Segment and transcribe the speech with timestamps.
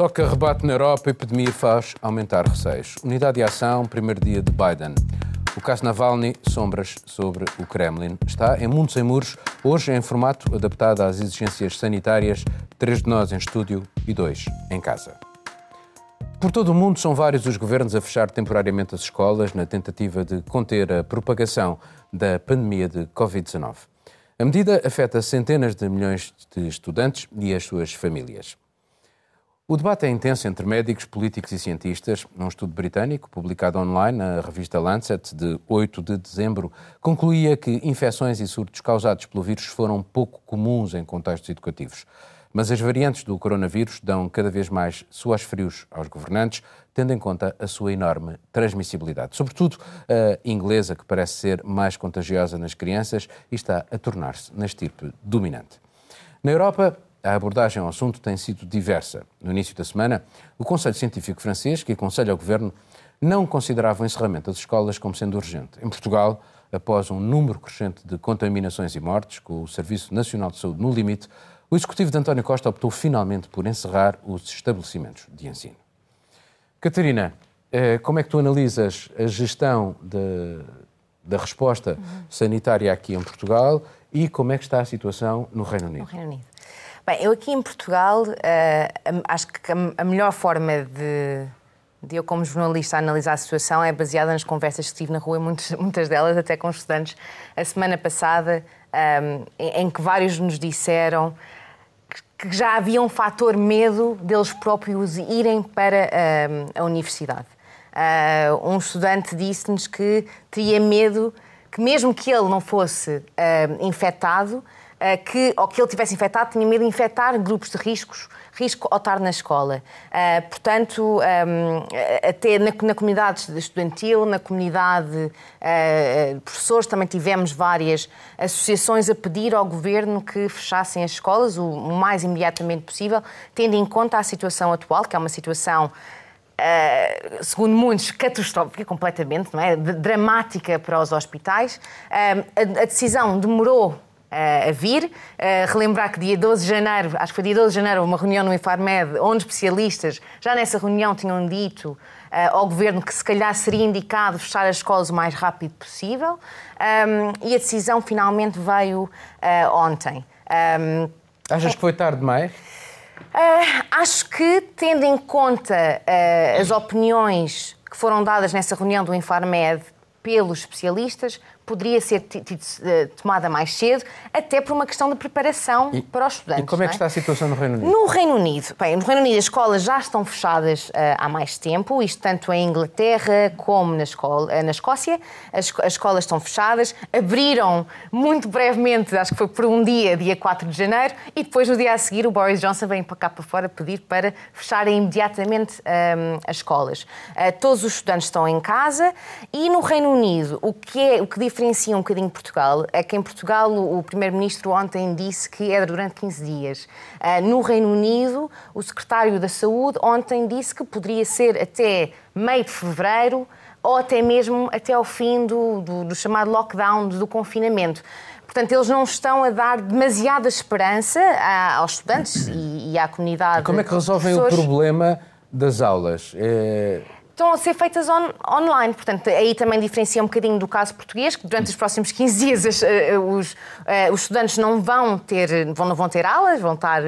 [0.00, 2.94] Toca rebate na Europa, epidemia faz aumentar receios.
[3.04, 4.94] Unidade de ação, primeiro dia de Biden.
[5.54, 8.16] O caso Navalny, sombras sobre o Kremlin.
[8.26, 12.42] Está em Mundos em Muros, hoje em formato adaptado às exigências sanitárias,
[12.78, 15.20] três de nós em estúdio e dois em casa.
[16.40, 20.24] Por todo o mundo, são vários os governos a fechar temporariamente as escolas na tentativa
[20.24, 21.78] de conter a propagação
[22.10, 23.76] da pandemia de Covid-19.
[24.38, 28.56] A medida afeta centenas de milhões de estudantes e as suas famílias.
[29.70, 32.26] O debate é intenso entre médicos, políticos e cientistas.
[32.36, 38.40] Um estudo britânico, publicado online na revista Lancet, de 8 de dezembro, concluía que infecções
[38.40, 42.04] e surtos causados pelo vírus foram pouco comuns em contextos educativos.
[42.52, 47.18] Mas as variantes do coronavírus dão cada vez mais suas frios aos governantes, tendo em
[47.20, 49.36] conta a sua enorme transmissibilidade.
[49.36, 54.66] Sobretudo a inglesa, que parece ser mais contagiosa nas crianças e está a tornar-se na
[54.66, 55.80] estirpe dominante.
[56.42, 59.24] Na Europa, a abordagem ao assunto tem sido diversa.
[59.42, 60.24] No início da semana,
[60.58, 62.72] o Conselho Científico francês, que aconselha ao governo,
[63.20, 65.78] não considerava o encerramento das escolas como sendo urgente.
[65.82, 70.58] Em Portugal, após um número crescente de contaminações e mortes, com o Serviço Nacional de
[70.58, 71.28] Saúde no limite,
[71.70, 75.76] o executivo de António Costa optou finalmente por encerrar os estabelecimentos de ensino.
[76.80, 77.34] Catarina,
[77.70, 80.60] eh, como é que tu analisas a gestão de,
[81.22, 81.98] da resposta
[82.28, 83.82] sanitária aqui em Portugal
[84.12, 86.00] e como é que está a situação no Reino Unido?
[86.00, 86.49] No Reino Unido.
[87.10, 91.44] Bem, eu aqui em Portugal uh, acho que a melhor forma de,
[92.00, 95.40] de, eu, como jornalista, analisar a situação é baseada nas conversas que tive na rua,
[95.40, 97.16] muitas, muitas delas até com estudantes,
[97.56, 101.34] a semana passada, um, ehm, em, que vários nos disseram
[102.38, 107.48] que já havia um fator medo deles próprios irem para uh, a universidade.
[107.92, 111.34] Uh, um estudante disse-nos que teria medo
[111.72, 114.62] que, mesmo que ele não fosse uh, infectado,
[115.24, 118.98] que, ou que ele tivesse infectado, tinha medo de infectar grupos de riscos, risco ao
[118.98, 119.82] estar na escola.
[120.08, 121.82] Uh, portanto, ehm,
[122.22, 129.14] até na, na, comunidade estudantil, na comunidade uh, de professores, também tivemos várias associações a
[129.14, 133.22] pedir ao governo que fechassem as escolas o, o mais imediatamente possível,
[133.54, 135.90] tendo em conta a situação atual, que é uma situação.
[136.60, 139.76] Uh, segundo muitos, catastrófica completamente, não é?
[139.76, 141.76] dramática para os hospitais.
[142.10, 143.98] Uh, a, a, decisão demorou
[144.30, 145.10] a vir.
[145.68, 148.44] relembrar que dia 12 de janeiro, acho que foi dia 12 de janeiro, uma reunião
[148.44, 151.98] no Infarmed, onde especialistas já nessa reunião tinham dito
[152.52, 156.38] ao governo que se calhar seria indicado fechar as escolas o mais rápido possível.
[157.42, 159.10] e a decisão finalmente veio
[159.72, 160.24] ontem.
[161.50, 162.52] Achas que foi tarde demais?
[163.34, 169.14] Uh, acho que, tendo em conta uh, as opiniões que foram dadas nessa reunião do
[169.14, 169.84] Infarmed
[170.22, 172.26] pelos especialistas, poderia ser
[172.82, 176.64] eh, tomada mais cedo, até por uma questão de preparação e, para os estudantes.
[176.64, 176.94] E como é que é?
[176.94, 177.92] está a situação no Reino Unido?
[177.92, 181.58] No Reino Unido, bem, no Reino Unido as escolas já estão fechadas uh, há mais
[181.58, 185.20] tempo, isto tanto em Inglaterra como na, escola, uh, na Escócia.
[185.52, 190.34] As, as, escolas estão fechadas, abriram muito brevemente, acho que foi por um dia, dia
[190.34, 193.30] 4 de janeiro, e depois no dia a seguir o Boris Johnson vem para cá
[193.30, 197.02] para fora pedir para fecharem imediatamente um, as escolas.
[197.30, 199.14] Uh, todos os estudantes estão em casa
[199.52, 203.02] e no Reino Unido o que, é, o que diferencia diferencia um bocadinho Portugal é
[203.02, 206.88] que em Portugal o Primeiro-Ministro ontem disse que era durante 15 dias.
[207.20, 212.64] Ah, no Reino Unido, o Secretário da Saúde ontem disse que poderia ser até meio
[212.64, 213.46] de fevereiro
[213.82, 218.02] ou até mesmo até ao fim do, do, do chamado lockdown, do confinamento.
[218.46, 221.20] Portanto, eles não estão a dar demasiada esperança
[221.76, 223.60] aos estudantes e, e à comunidade.
[223.60, 225.20] E como é que resolvem o problema
[225.52, 226.32] das aulas?
[226.36, 227.02] É
[227.40, 228.92] estão a ser feitas on, online.
[228.92, 232.64] Portanto, aí também diferencia um bocadinho do caso português, que durante os próximos 15 dias
[232.64, 233.56] os, eh, os,
[233.86, 237.02] eh, os estudantes não vão ter, vão, não vão ter aulas, vão estar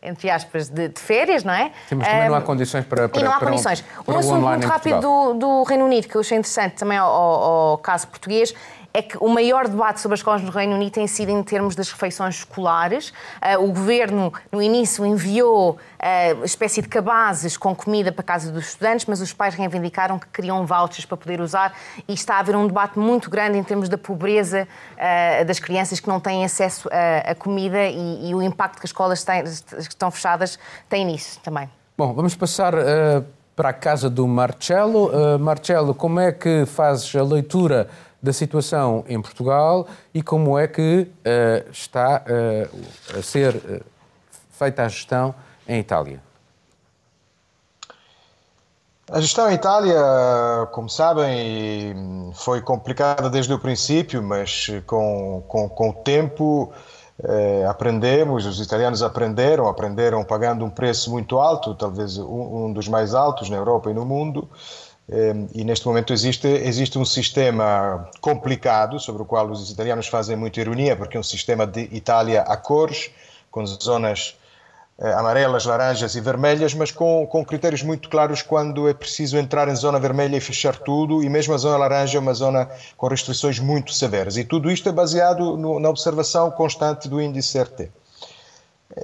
[0.00, 1.72] entre aspas, de, de, férias, não é?
[1.88, 3.84] Sim, mas também um, não há condições para, para E não há para condições.
[4.06, 7.10] Um, um assunto muito rápido do, do, Reino Unido, que eu achei interessante também ao,
[7.10, 8.54] ao, caso português,
[8.98, 11.76] é que o maior debate sobre as escolas no Reino Unido tem sido em termos
[11.76, 13.10] das refeições escolares.
[13.10, 18.50] Uh, o governo, no início, enviou uh, espécie de cabazes com comida para a casa
[18.50, 21.72] dos estudantes, mas os pais reivindicaram que queriam vouchers para poder usar
[22.08, 26.00] e está a haver um debate muito grande em termos da pobreza uh, das crianças
[26.00, 26.88] que não têm acesso
[27.24, 30.58] a comida e, e, o impacto que as escolas têm, que estão fechadas
[30.88, 31.68] tem nisso também.
[31.96, 32.72] Bom, vamos passar
[33.54, 35.10] para a casa do Marcelo.
[35.38, 37.88] Marcelo, como é que fazes a leitura
[38.22, 43.84] da situação em Portugal e como é que uh, está uh, a ser uh,
[44.50, 45.34] feita a gestão
[45.66, 46.20] em Itália.
[49.10, 49.98] A gestão em Itália,
[50.72, 56.70] como sabem, foi complicada desde o princípio, mas com, com, com o tempo
[57.24, 62.86] eh, aprendemos, os italianos aprenderam, aprenderam pagando um preço muito alto, talvez um, um dos
[62.86, 64.48] mais altos na Europa e no mundo.
[65.10, 70.36] Eh, e neste momento existe, existe um sistema complicado sobre o qual os italianos fazem
[70.36, 73.10] muita ironia, porque é um sistema de Itália a cores,
[73.50, 74.36] com zonas
[74.98, 79.66] eh, amarelas, laranjas e vermelhas, mas com, com critérios muito claros quando é preciso entrar
[79.68, 83.08] em zona vermelha e fechar tudo, e mesmo a zona laranja é uma zona com
[83.08, 84.36] restrições muito severas.
[84.36, 87.90] E tudo isto é baseado no, na observação constante do índice RT.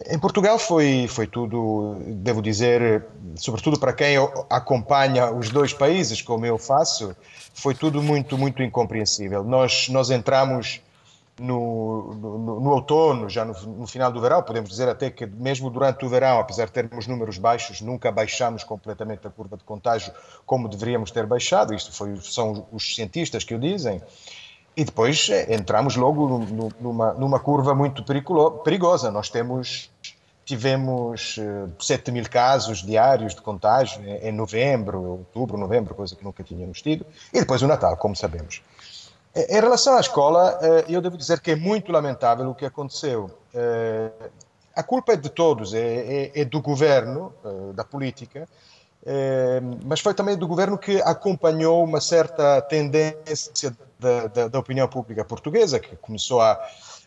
[0.09, 3.05] Em Portugal foi, foi tudo, devo dizer,
[3.37, 4.17] sobretudo para quem
[4.51, 7.15] acompanha os dois países, como eu faço,
[7.53, 9.45] foi tudo muito, muito incompreensível.
[9.45, 10.81] Nós, nós entramos
[11.39, 15.69] no, no, no, outono, já no, no, final do verão, podemos dizer até que mesmo
[15.69, 20.13] durante o verão, apesar de termos números baixos, nunca baixamos completamente a curva de contágio
[20.47, 24.01] como deveríamos ter baixado, isto foi, são os cientistas que o dizem,
[24.77, 26.27] e depois eh, entramos logo
[26.81, 28.05] numa, numa curva muito
[28.65, 29.11] perigosa.
[29.11, 29.91] Nós temos,
[30.45, 31.39] tivemos
[31.79, 36.83] 7 eh, mil casos diários de contágio em novembro, outubro, novembro, coisa que nunca tínhamos
[36.83, 38.63] tido, e depois o Natal, como sabemos.
[39.37, 43.29] Em relação à escola, eh, eu devo dizer que é muito lamentável o que aconteceu.
[43.53, 44.11] Eh,
[44.77, 48.49] a culpa é de todos, é, é, é do governo, eh, da política,
[49.85, 55.25] mas foi também do governo que acompanhou uma certa tendência da, da, da opinião pública
[55.25, 56.53] portuguesa, que começou a,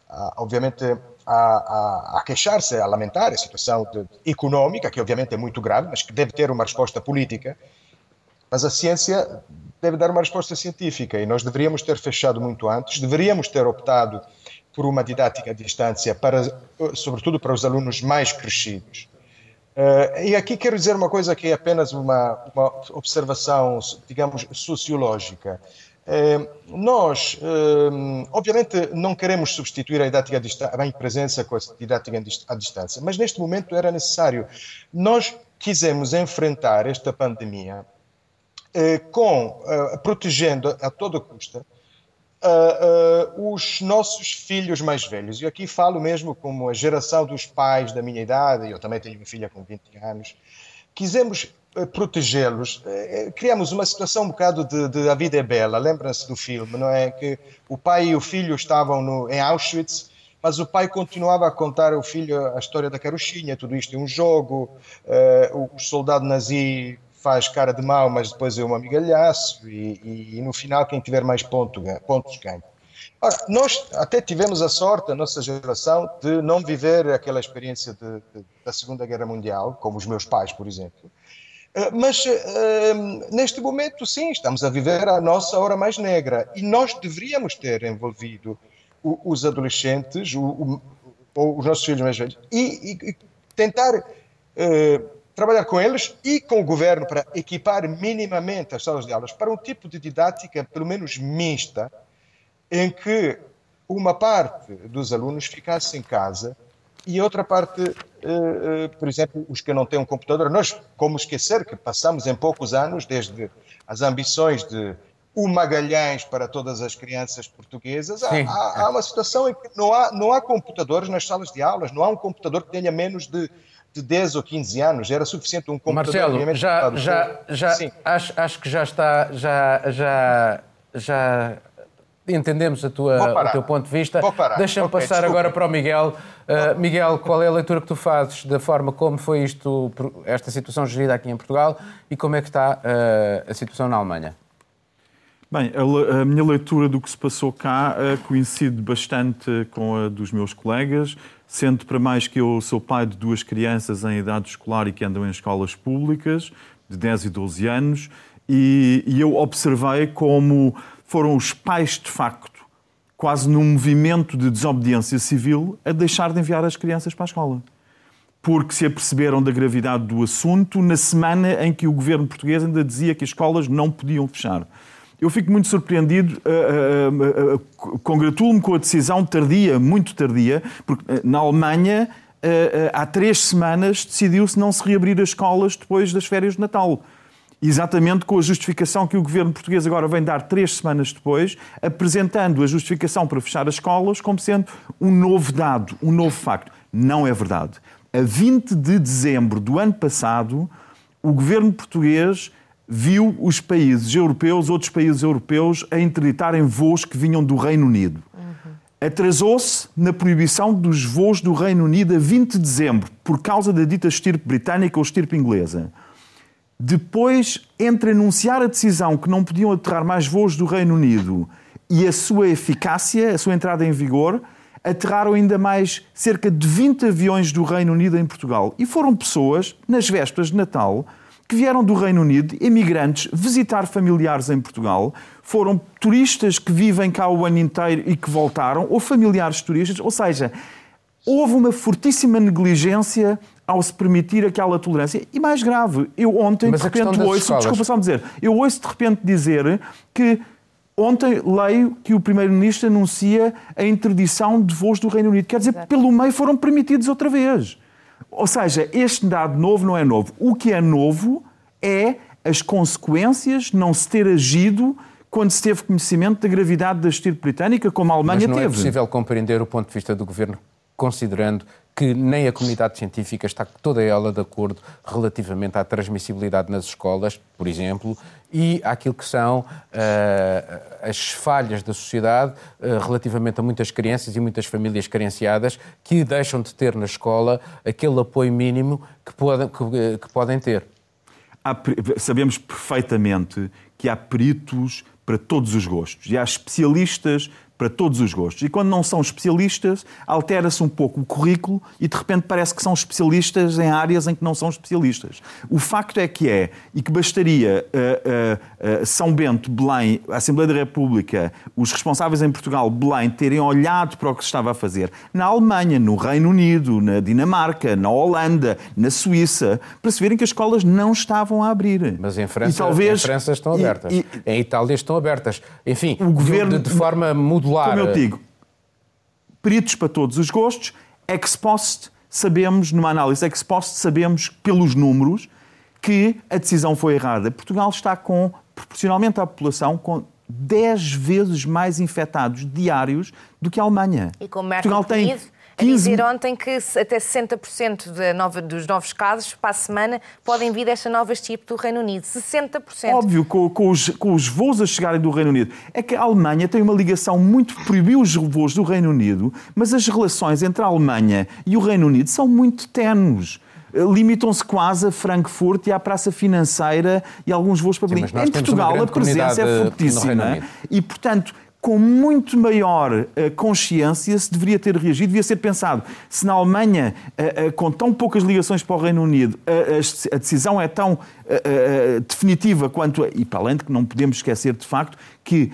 [0.10, 0.84] a obviamente,
[1.26, 5.88] a, a, a queixar-se, a lamentar a situação de, económica, que obviamente é muito grave,
[5.90, 7.58] mas que deve ter uma resposta política.
[8.50, 9.44] Mas a ciência
[9.82, 14.22] deve dar uma resposta científica e nós deveríamos ter fechado muito antes, deveríamos ter optado
[14.74, 16.44] por uma didática à distância, para,
[16.94, 19.10] sobretudo para os alunos mais crescidos.
[19.76, 23.78] Uh, e aqui quero dizer uma coisa que é apenas uma, uma observação,
[24.08, 25.62] digamos, sociológica.
[26.08, 30.42] Uh, nós, uh, obviamente, não queremos substituir a didática
[30.86, 32.18] em presença com a didática
[32.48, 34.48] à distância, mas neste momento era necessário.
[34.94, 37.86] Nós quisemos enfrentar esta pandemia
[38.74, 41.66] eh, com, eh, protegendo a toda custa
[42.44, 45.42] eh, os nossos filhos mais velhos.
[45.42, 49.18] E aqui falo mesmo como a geração dos pais da minha idade, eu também tenho
[49.18, 50.36] uma filha com 20 anos,
[50.98, 51.54] quisemos
[51.94, 52.84] protegê-los,
[53.36, 56.90] criamos uma situação um bocado de, de A Vida é Bela, lembram-se do filme, não
[56.90, 57.12] é?
[57.12, 57.38] Que
[57.70, 60.10] o pai e o filho estavam no, em Auschwitz,
[60.42, 64.00] mas o pai continuava a contar ao filho a história da carochinha, tudo isto é
[64.00, 64.72] um jogo,
[65.54, 70.38] uh, o soldado nazi faz cara de mal, mas depois é um amigalhaço e, e,
[70.40, 72.64] e no final quem tiver mais ponto, pontos ganha.
[73.20, 78.22] Ora, nós até tivemos a sorte, a nossa geração, de não viver aquela experiência de,
[78.34, 81.12] de, da Segunda Guerra Mundial, como os meus pais, por exemplo.
[81.74, 86.62] Eh, mas uh, neste momento, sim, estamos a viver a nossa hora mais negra e
[86.62, 88.58] nós deveríamos ter envolvido
[89.04, 90.82] os adolescentes, o,
[91.36, 93.16] o, os nossos filhos mais velhos, e, e
[93.56, 94.04] tentar
[95.36, 99.52] trabalhar com eles e com o governo para equipar minimamente as salas de aulas para
[99.52, 101.92] um tipo de didática, pelo menos mista,
[102.72, 103.38] em que
[103.88, 106.56] uma parte dos alunos ficasse em casa
[107.06, 107.94] e outra parte, eh,
[108.24, 110.50] eh, por exemplo, os que não têm um computador.
[110.50, 113.50] Nós, como esquecer que passamos em poucos anos, desde
[113.88, 114.94] as ambições de
[115.34, 119.94] o Magalhães para todas as crianças portuguesas, há, há, há, uma situação em que não
[119.94, 123.28] há, não há computadores nas salas de aulas, não há um computador que tenha menos
[123.28, 123.50] de
[123.94, 126.22] de 10 ou 15 anos, era suficiente um computador...
[126.22, 130.64] Marcelo, já, já, já acho, acho que já está, já, já,
[130.94, 131.58] já
[132.28, 134.20] entendemos a tua, o teu ponto de vista.
[134.58, 135.40] Deixa-me okay, passar desculpa.
[135.40, 136.16] agora para o Miguel.
[136.48, 139.92] Uh, Miguel, qual é a leitura que tu fazes da forma como foi isto,
[140.26, 141.78] esta situação gerida aqui em Portugal
[142.10, 144.36] e como é que está uh, a situação na Alemanha?
[145.50, 150.10] Bem, a, a, minha leitura do que se passou cá uh, coincide bastante com a
[150.10, 151.16] dos meus colegas,
[151.48, 155.06] sendo para mais que eu sou pai de duas crianças em idade escolar e que
[155.06, 156.52] andam em escolas públicas,
[156.90, 158.10] de 10 e 12 anos,
[158.50, 160.76] e, e eu observei como
[161.08, 162.62] foram os pais, de facto,
[163.16, 167.64] quase num movimento de desobediência civil, a deixar de enviar as crianças para a escola.
[168.42, 172.84] Porque se aperceberam da gravidade do assunto na semana em que o governo português ainda
[172.84, 174.68] dizia que as escolas não podiam fechar.
[175.20, 181.04] Eu fico muito surpreendido, uh, uh, uh, congratulo-me com a decisão tardia, muito tardia, porque
[181.12, 182.08] eh, na Alemanha,
[182.40, 187.02] eh, há três semanas, decidiu-se não se reabrir as escolas depois das férias de Natal.
[187.60, 192.64] Exatamente com a justificação que o governo português agora vem dar três semanas depois, apresentando
[192.64, 194.68] a justificação para fechar as escolas como sendo
[195.02, 196.72] um novo dado, um novo facto.
[196.94, 197.80] Não é verdade.
[198.14, 200.70] A 20 de dezembro do ano passado,
[201.22, 202.52] o governo português
[202.88, 208.22] viu os países europeus, outros países europeus, a interditarem voos que vinham do Reino Unido.
[209.02, 213.84] Atrasou-se na proibição dos voos do Reino Unido a 20 de dezembro, por causa da
[213.84, 215.92] dita estirpe britânica ou estirpe inglesa.
[216.80, 221.50] Depois, entre anunciar a decisão que não podiam aterrar mais voos do Reino Unido
[221.90, 224.42] e a sua eficácia, a sua entrada em vigor,
[224.84, 228.76] aterraram ainda mais cerca de 20 aviões do Reino Unido em Portugal.
[228.78, 231.06] E foram pessoas, nas vésperas de Natal,
[231.48, 237.28] que vieram do Reino Unido, imigrantes, visitar familiares em Portugal, foram turistas que vivem cá
[237.28, 240.52] o ano inteiro e que voltaram, ou familiares turistas, ou seja,
[241.26, 245.22] houve uma fortíssima negligência ao se permitir aquela tolerância.
[245.32, 247.66] E mais grave, eu ontem Mas de repente ouço, escolas...
[247.66, 249.80] desculpa só me dizer, eu ouço de repente dizer
[250.14, 250.40] que
[251.00, 255.46] Ontem leio que o Primeiro-Ministro anuncia a interdição de voos do Reino Unido.
[255.46, 255.88] Quer dizer, Exato.
[255.88, 257.78] pelo meio foram permitidos outra vez.
[258.32, 260.34] Ou seja, este dado novo não é novo.
[260.40, 261.44] O que é novo
[261.84, 264.98] é as consequências não se ter agido
[265.30, 268.62] quando se teve conhecimento da gravidade da estirpe britânica, como a Alemanha Mas não é
[268.62, 268.74] teve.
[268.74, 270.58] é possível compreender o ponto de vista do Governo
[270.96, 271.64] considerando
[271.98, 277.42] que nem a comunidade científica está toda ela de acordo relativamente à transmissibilidade nas escolas,
[277.58, 278.16] por exemplo,
[278.54, 279.66] e àquilo que são uh,
[281.02, 286.62] as falhas da sociedade uh, relativamente a muitas crianças e muitas famílias carenciadas que deixam
[286.62, 290.86] de ter na escola aquele apoio mínimo que, pode, que, que podem ter.
[291.64, 291.76] Há,
[292.18, 298.34] sabemos perfeitamente que há peritos para todos os gostos e há especialistas para todos os
[298.34, 298.64] gostos.
[298.64, 302.82] E quando não são especialistas, altera-se um pouco o currículo e de repente parece que
[302.82, 305.42] são especialistas em áreas em que não são especialistas.
[305.70, 310.38] O facto é que é, e que bastaria uh, uh, uh, São Bento, Belém, a
[310.38, 314.72] Assembleia da República, os responsáveis em Portugal, Belém, terem olhado para o que se estava
[314.72, 320.20] a fazer na Alemanha, no Reino Unido, na Dinamarca, na Holanda, na Suíça, para se
[320.20, 322.18] verem que as escolas não estavam a abrir.
[322.20, 324.12] Mas em França, talvez, em França estão abertas.
[324.12, 325.62] E, e, em Itália estão abertas.
[325.86, 327.90] Enfim, o governo, de, de forma modular modular.
[327.90, 328.40] Como eu digo,
[329.62, 330.94] peritos para todos os gostos,
[331.28, 335.50] ex post sabemos, numa análise ex post, sabemos pelos números
[336.02, 337.50] que a decisão foi errada.
[337.50, 343.84] Portugal está com, proporcionalmente à população, com 10 vezes mais infectados diários do que a
[343.84, 344.32] Alemanha.
[344.40, 345.38] E com Portugal tem
[345.78, 345.92] 15...
[345.92, 350.86] A dizer ontem que até 60% nova, dos novos casos para a semana podem vir
[350.86, 352.24] desta nova estirpe do Reino Unido.
[352.24, 353.14] 60%.
[353.14, 355.74] Óbvio, com, com, os, com os voos a chegarem do Reino Unido.
[355.94, 357.76] É que a Alemanha tem uma ligação muito.
[357.86, 362.08] proibiu os voos do Reino Unido, mas as relações entre a Alemanha e o Reino
[362.08, 363.60] Unido são muito tenues
[363.94, 368.26] limitam-se quase a Frankfurt e à Praça Financeira e alguns voos para Berlim.
[368.26, 370.60] Em Portugal a presença é fortíssima
[370.92, 376.04] e, portanto, com muito maior uh, consciência se deveria ter reagido, devia ser pensado.
[376.30, 379.60] Se na Alemanha, uh, uh, com tão poucas ligações para o Reino Unido,
[380.32, 381.18] a decisão é tão
[382.28, 383.24] definitiva quanto.
[383.24, 385.72] A, e para além de que não podemos esquecer, de facto, que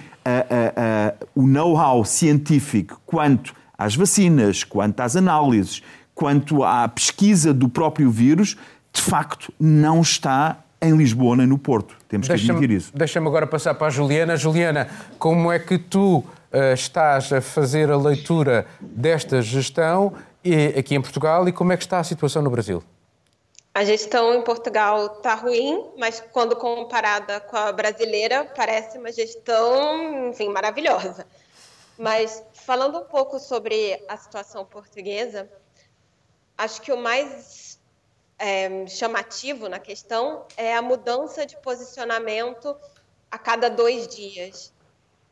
[1.36, 5.82] o know-how científico quanto às vacinas, quanto às análises,
[6.14, 8.56] quanto à pesquisa do próprio vírus,
[8.94, 11.96] de facto, não está em Lisboa nem no Porto.
[12.08, 12.92] Temos que admitir isso.
[12.94, 14.36] Deixa-me agora passar para a Juliana.
[14.36, 20.14] Juliana, como é que tu uh, estás a fazer a leitura desta gestão
[20.44, 22.84] e, aqui em Portugal e como é que está a situação no Brasil?
[23.74, 30.30] A gestão em Portugal está ruim, mas quando comparada com a brasileira, parece uma gestão,
[30.30, 31.26] enfim, maravilhosa.
[31.98, 35.50] Mas falando um pouco sobre a situação portuguesa,
[36.56, 37.63] acho que o mais
[38.44, 42.76] é, chamativo na questão é a mudança de posicionamento
[43.32, 44.74] a cada dois dias.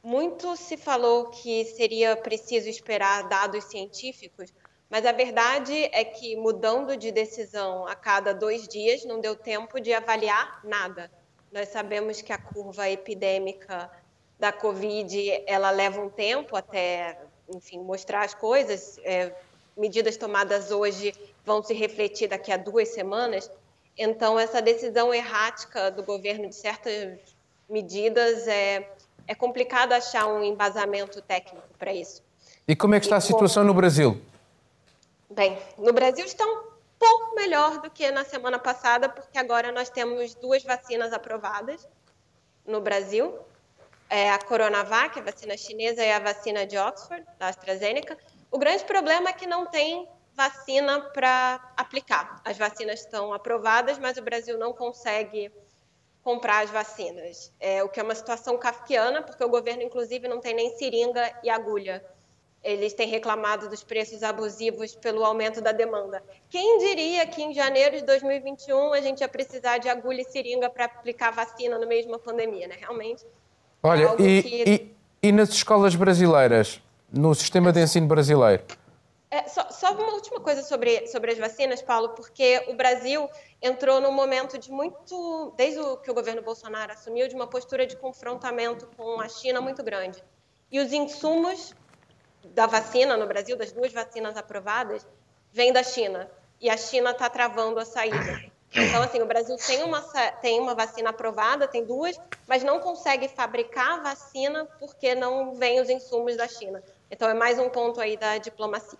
[0.02, 4.54] Muito se falou que seria preciso esperar dados científicos,
[4.90, 9.82] mas a verdade é que mudando de decisão a cada dois dias não deu tempo
[9.82, 11.12] de avaliar nada.
[11.52, 13.92] Nós sabemos que a curva epidêmica
[14.40, 17.20] da Covid ela leva um tempo até,
[17.54, 18.98] enfim, mostrar as coisas.
[19.04, 19.36] É,
[19.82, 21.12] medidas tomadas hoje
[21.44, 23.50] vão se refletir daqui a duas semanas.
[23.98, 27.18] Então, essa decisão errática do governo de certas
[27.68, 28.88] medidas é,
[29.28, 32.22] é complicado achar um embasamento técnico para isso.
[32.68, 33.74] E como é que está e a situação como...
[33.74, 34.22] no Brasil?
[35.32, 36.62] Bem, no Brasil está um
[37.00, 41.88] pouco melhor do que na semana passada, porque agora nós temos duas vacinas aprovadas
[42.66, 43.34] no Brasil.
[44.08, 48.18] É a Coronavac, a vacina chinesa, e a vacina de Oxford, da AstraZeneca.
[48.52, 52.42] O grande problema é que não tem vacina para aplicar.
[52.44, 55.52] As vacinas estão aprovadas, mas o Brasil não consegue
[56.24, 60.40] comprar as vacinas, é, o que é uma situação kafkiana, porque o governo, inclusive, não
[60.40, 62.04] tem nem seringa e agulha.
[62.64, 66.24] Eles têm reclamado dos preços abusivos pelo aumento da demanda.
[66.48, 70.70] Quem diria que em janeiro de 2021 a gente ia precisar de agulha e seringa
[70.70, 72.76] para aplicar vacina no meio de uma pandemia, né?
[72.80, 73.26] Realmente.
[73.82, 74.64] Olha, é e, que...
[74.70, 74.96] e,
[75.30, 76.80] e nas escolas brasileiras,
[77.12, 78.64] no sistema de ensino brasileiro.
[79.30, 83.30] É, só, só, uma última coisa sobre, sobre as vacinas, Paulo, porque o Brasil
[83.62, 87.88] entrou num momento de muito, desde o que o governo Bolsonaro assumiu, de uma postura
[87.88, 90.22] de confrontamento com a China muito grande.
[90.70, 91.74] E os insumos
[92.44, 95.08] da vacina no Brasil, das duas vacinas aprovadas,
[95.52, 96.30] vêm da China.
[96.60, 98.52] E a China está travando a saída.
[98.74, 100.02] Então, assim, o Brasil tem uma,
[100.42, 105.82] tem uma vacina aprovada, tem duas, mas não consegue fabricar a vacina porque não vem
[105.82, 106.82] os insumos da China.
[107.12, 108.98] Então, é mais um ponto aí da diplomacia.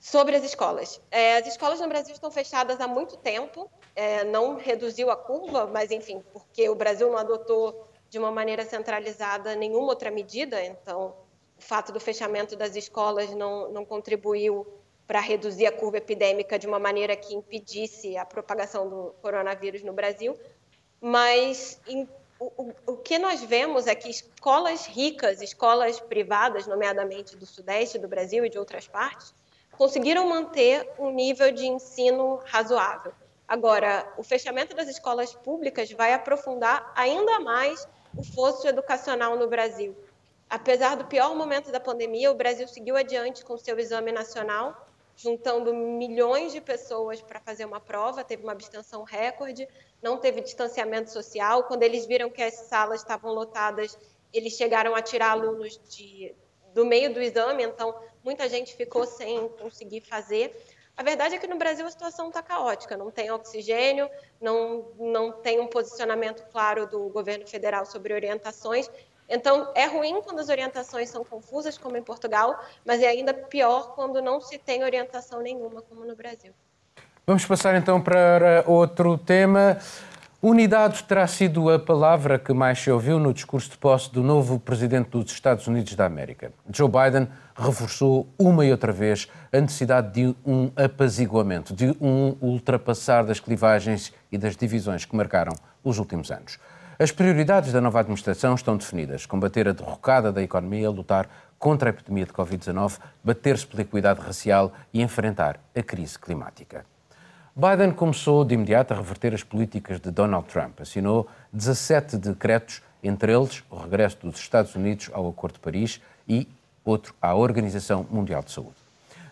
[0.00, 1.00] Sobre as escolas.
[1.10, 5.66] É, as escolas no Brasil estão fechadas há muito tempo, é, não reduziu a curva,
[5.66, 11.14] mas, enfim, porque o Brasil não adotou de uma maneira centralizada nenhuma outra medida, então
[11.56, 14.66] o fato do fechamento das escolas não, não contribuiu
[15.06, 19.92] para reduzir a curva epidêmica de uma maneira que impedisse a propagação do coronavírus no
[19.92, 20.36] Brasil.
[21.00, 22.08] Mas em,
[22.56, 28.08] o, o, que nós vemos é que escolas ricas, escolas privadas, nomeadamente do Sudeste do
[28.08, 29.34] Brasil e de outras partes,
[29.72, 33.12] conseguiram manter um nível de ensino razoável.
[33.46, 39.96] Agora, o fechamento das escolas públicas vai aprofundar ainda mais o fosso educacional no Brasil.
[40.48, 45.74] Apesar do pior momento da pandemia, o Brasil seguiu adiante com seu exame nacional, juntando
[45.74, 49.68] milhões de pessoas para fazer uma prova, teve uma abstenção recorde,
[50.02, 51.64] não teve distanciamento social.
[51.64, 53.96] Quando eles viram que as salas estavam lotadas,
[54.32, 56.34] eles chegaram a tirar alunos de,
[56.74, 57.94] do meio do exame, então
[58.24, 60.54] muita gente ficou sem conseguir fazer.
[60.96, 65.32] A verdade é que no Brasil a situação está caótica, não tem oxigênio, não, não
[65.32, 68.90] tem um posicionamento claro do governo federal sobre orientações.
[69.28, 73.94] Então, é ruim quando as orientações são confusas, como em Portugal, mas é ainda pior
[73.94, 76.52] quando não se tem orientação nenhuma, como no Brasil.
[77.24, 79.78] Vamos passar então para outro tema.
[80.42, 84.58] Unidade terá sido a palavra que mais se ouviu no discurso de posse do novo
[84.58, 86.52] presidente dos Estados Unidos da América.
[86.68, 93.22] Joe Biden reforçou uma e outra vez a necessidade de um apaziguamento, de um ultrapassar
[93.22, 95.52] das clivagens e das divisões que marcaram
[95.84, 96.58] os últimos anos.
[96.98, 101.92] As prioridades da nova administração estão definidas: combater a derrocada da economia, lutar contra a
[101.92, 106.84] epidemia de Covid-19, bater-se pela equidade racial e enfrentar a crise climática.
[107.54, 110.80] Biden começou de imediato a reverter as políticas de Donald Trump.
[110.80, 116.48] Assinou 17 decretos, entre eles o regresso dos Estados Unidos ao Acordo de Paris e
[116.82, 118.76] outro à Organização Mundial de Saúde.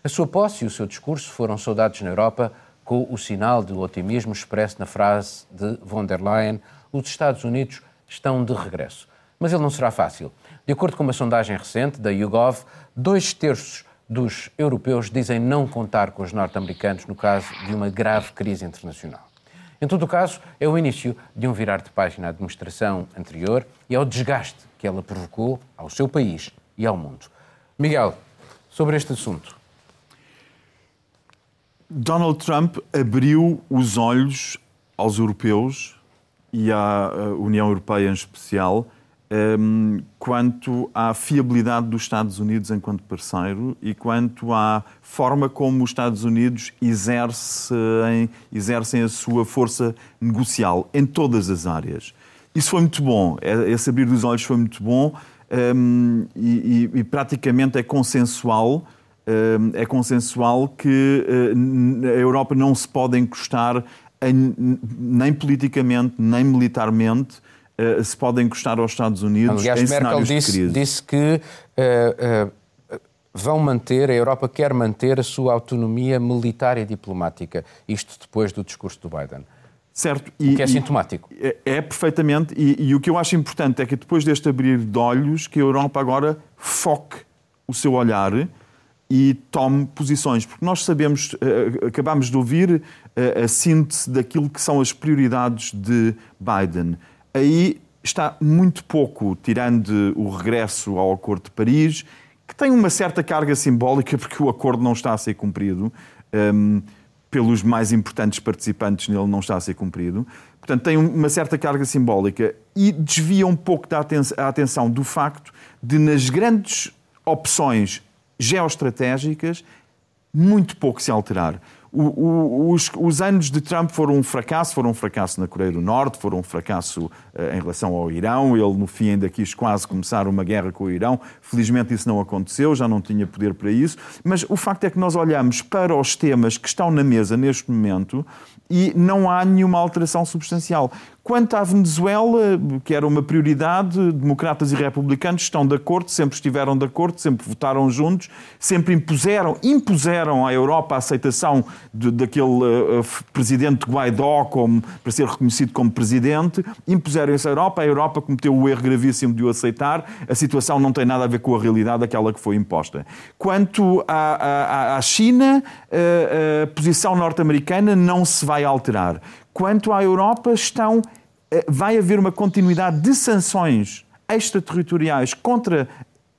[0.03, 2.53] A sua posse e o seu discurso foram saudados na Europa
[2.85, 7.81] com o sinal de otimismo expresso na frase de von der Leyen: os Estados Unidos
[8.07, 9.09] estão de regresso.
[9.39, 10.31] Mas ele não será fácil.
[10.63, 16.11] De acordo com uma sondagem recente da YouGov, dois terços dos europeus dizem não contar
[16.11, 19.25] com os norte-americanos no caso de uma grave crise internacional.
[19.81, 23.65] Em todo o caso, é o início de um virar de página à administração anterior
[23.89, 27.27] e ao desgaste que ela provocou ao seu país e ao mundo.
[27.79, 28.13] Miguel,
[28.69, 29.55] sobre este assunto.
[31.89, 34.57] Donald Trump abriu os olhos
[34.97, 35.97] aos europeus
[36.51, 38.85] e à União Europeia em especial
[39.31, 45.89] um, quanto à fiabilidade dos Estados Unidos enquanto parceiro e quanto à forma como os
[45.89, 52.13] Estados Unidos exercem, exercem a sua força negocial em todas as áreas.
[52.53, 55.15] Isso foi muito bom, é, esse abrir dos olhos foi muito bom
[55.75, 58.85] um, e, e, e, praticamente é consensual.
[59.73, 63.81] É consensual que uh, a Europa não se pode encostar
[64.21, 67.39] em, nem politicamente nem militarmente
[67.99, 71.41] uh, se pode encostar aos Estados Unidos Aliás, em Merkel disse, disse que
[71.77, 72.51] uh,
[73.33, 77.63] vão manter, a Europa quer manter a sua autonomia militar e diplomática.
[77.87, 79.45] Isto depois do discurso do Biden.
[79.93, 80.31] Certo.
[80.39, 81.29] E, o que é sintomático.
[81.39, 82.53] É, é perfeitamente.
[82.57, 85.59] E, e, o que eu acho importante é que depois deste abrir de olhos, que
[85.59, 87.17] a Europa agora foque
[87.67, 88.47] o seu olhar
[89.09, 90.45] e tome posições.
[90.45, 95.73] Porque nós sabemos, uh, acabamos de ouvir uh, a síntese daquilo que são as prioridades
[95.73, 96.97] de Biden.
[97.33, 102.03] Aí está muito pouco, tirando o regresso ao Acordo de Paris,
[102.47, 105.91] que tem uma certa carga simbólica, porque o acordo não está a ser cumprido.
[106.33, 106.81] Um,
[107.31, 110.27] pelos mais importantes participantes nele não está a ser cumprido.
[110.59, 114.05] Portanto, tem uma certa carga simbólica e desvia um pouco da
[114.37, 116.91] a atenção do facto de, nas grandes
[117.25, 118.03] opções
[118.37, 119.63] geoestratégicas,
[120.33, 121.61] muito pouco se alterar.
[121.93, 125.71] O, o, os, os, anos de Trump foram um fracasso, foram um fracasso na Coreia
[125.71, 127.11] do Norte, foram um fracasso uh,
[127.53, 128.55] em relação ao Irão.
[128.55, 131.19] Ele, no fim, ainda quis quase começar uma guerra com o Irão.
[131.41, 133.97] Felizmente isso não aconteceu, já não tinha poder para isso.
[134.23, 137.69] Mas o facto é que nós olhamos para os temas que estão na mesa neste
[137.69, 138.25] momento
[138.69, 140.89] e não há nenhuma alteração substancial.
[141.23, 146.75] Quanto à Venezuela, que era uma prioridade, democratas e republicanos estão de acordo, sempre estiveram
[146.75, 148.27] de acordo, sempre votaram juntos,
[148.59, 155.27] sempre impuseram, impuseram à Europa a aceitação de, daquele uh, presidente Guaidó como, para ser
[155.27, 159.49] reconhecido como presidente, impuseram isso à Europa, a Europa cometeu o erro gravíssimo de o
[159.49, 163.05] aceitar, a situação não tem nada a ver com a realidade daquela que foi imposta.
[163.37, 169.21] Quanto à, à, à China, a, a posição norte-americana não se vai alterar.
[169.53, 171.01] Quanto à Europa, estão,
[171.49, 175.87] eh, vai haver uma continuidade de sanções extraterritoriais contra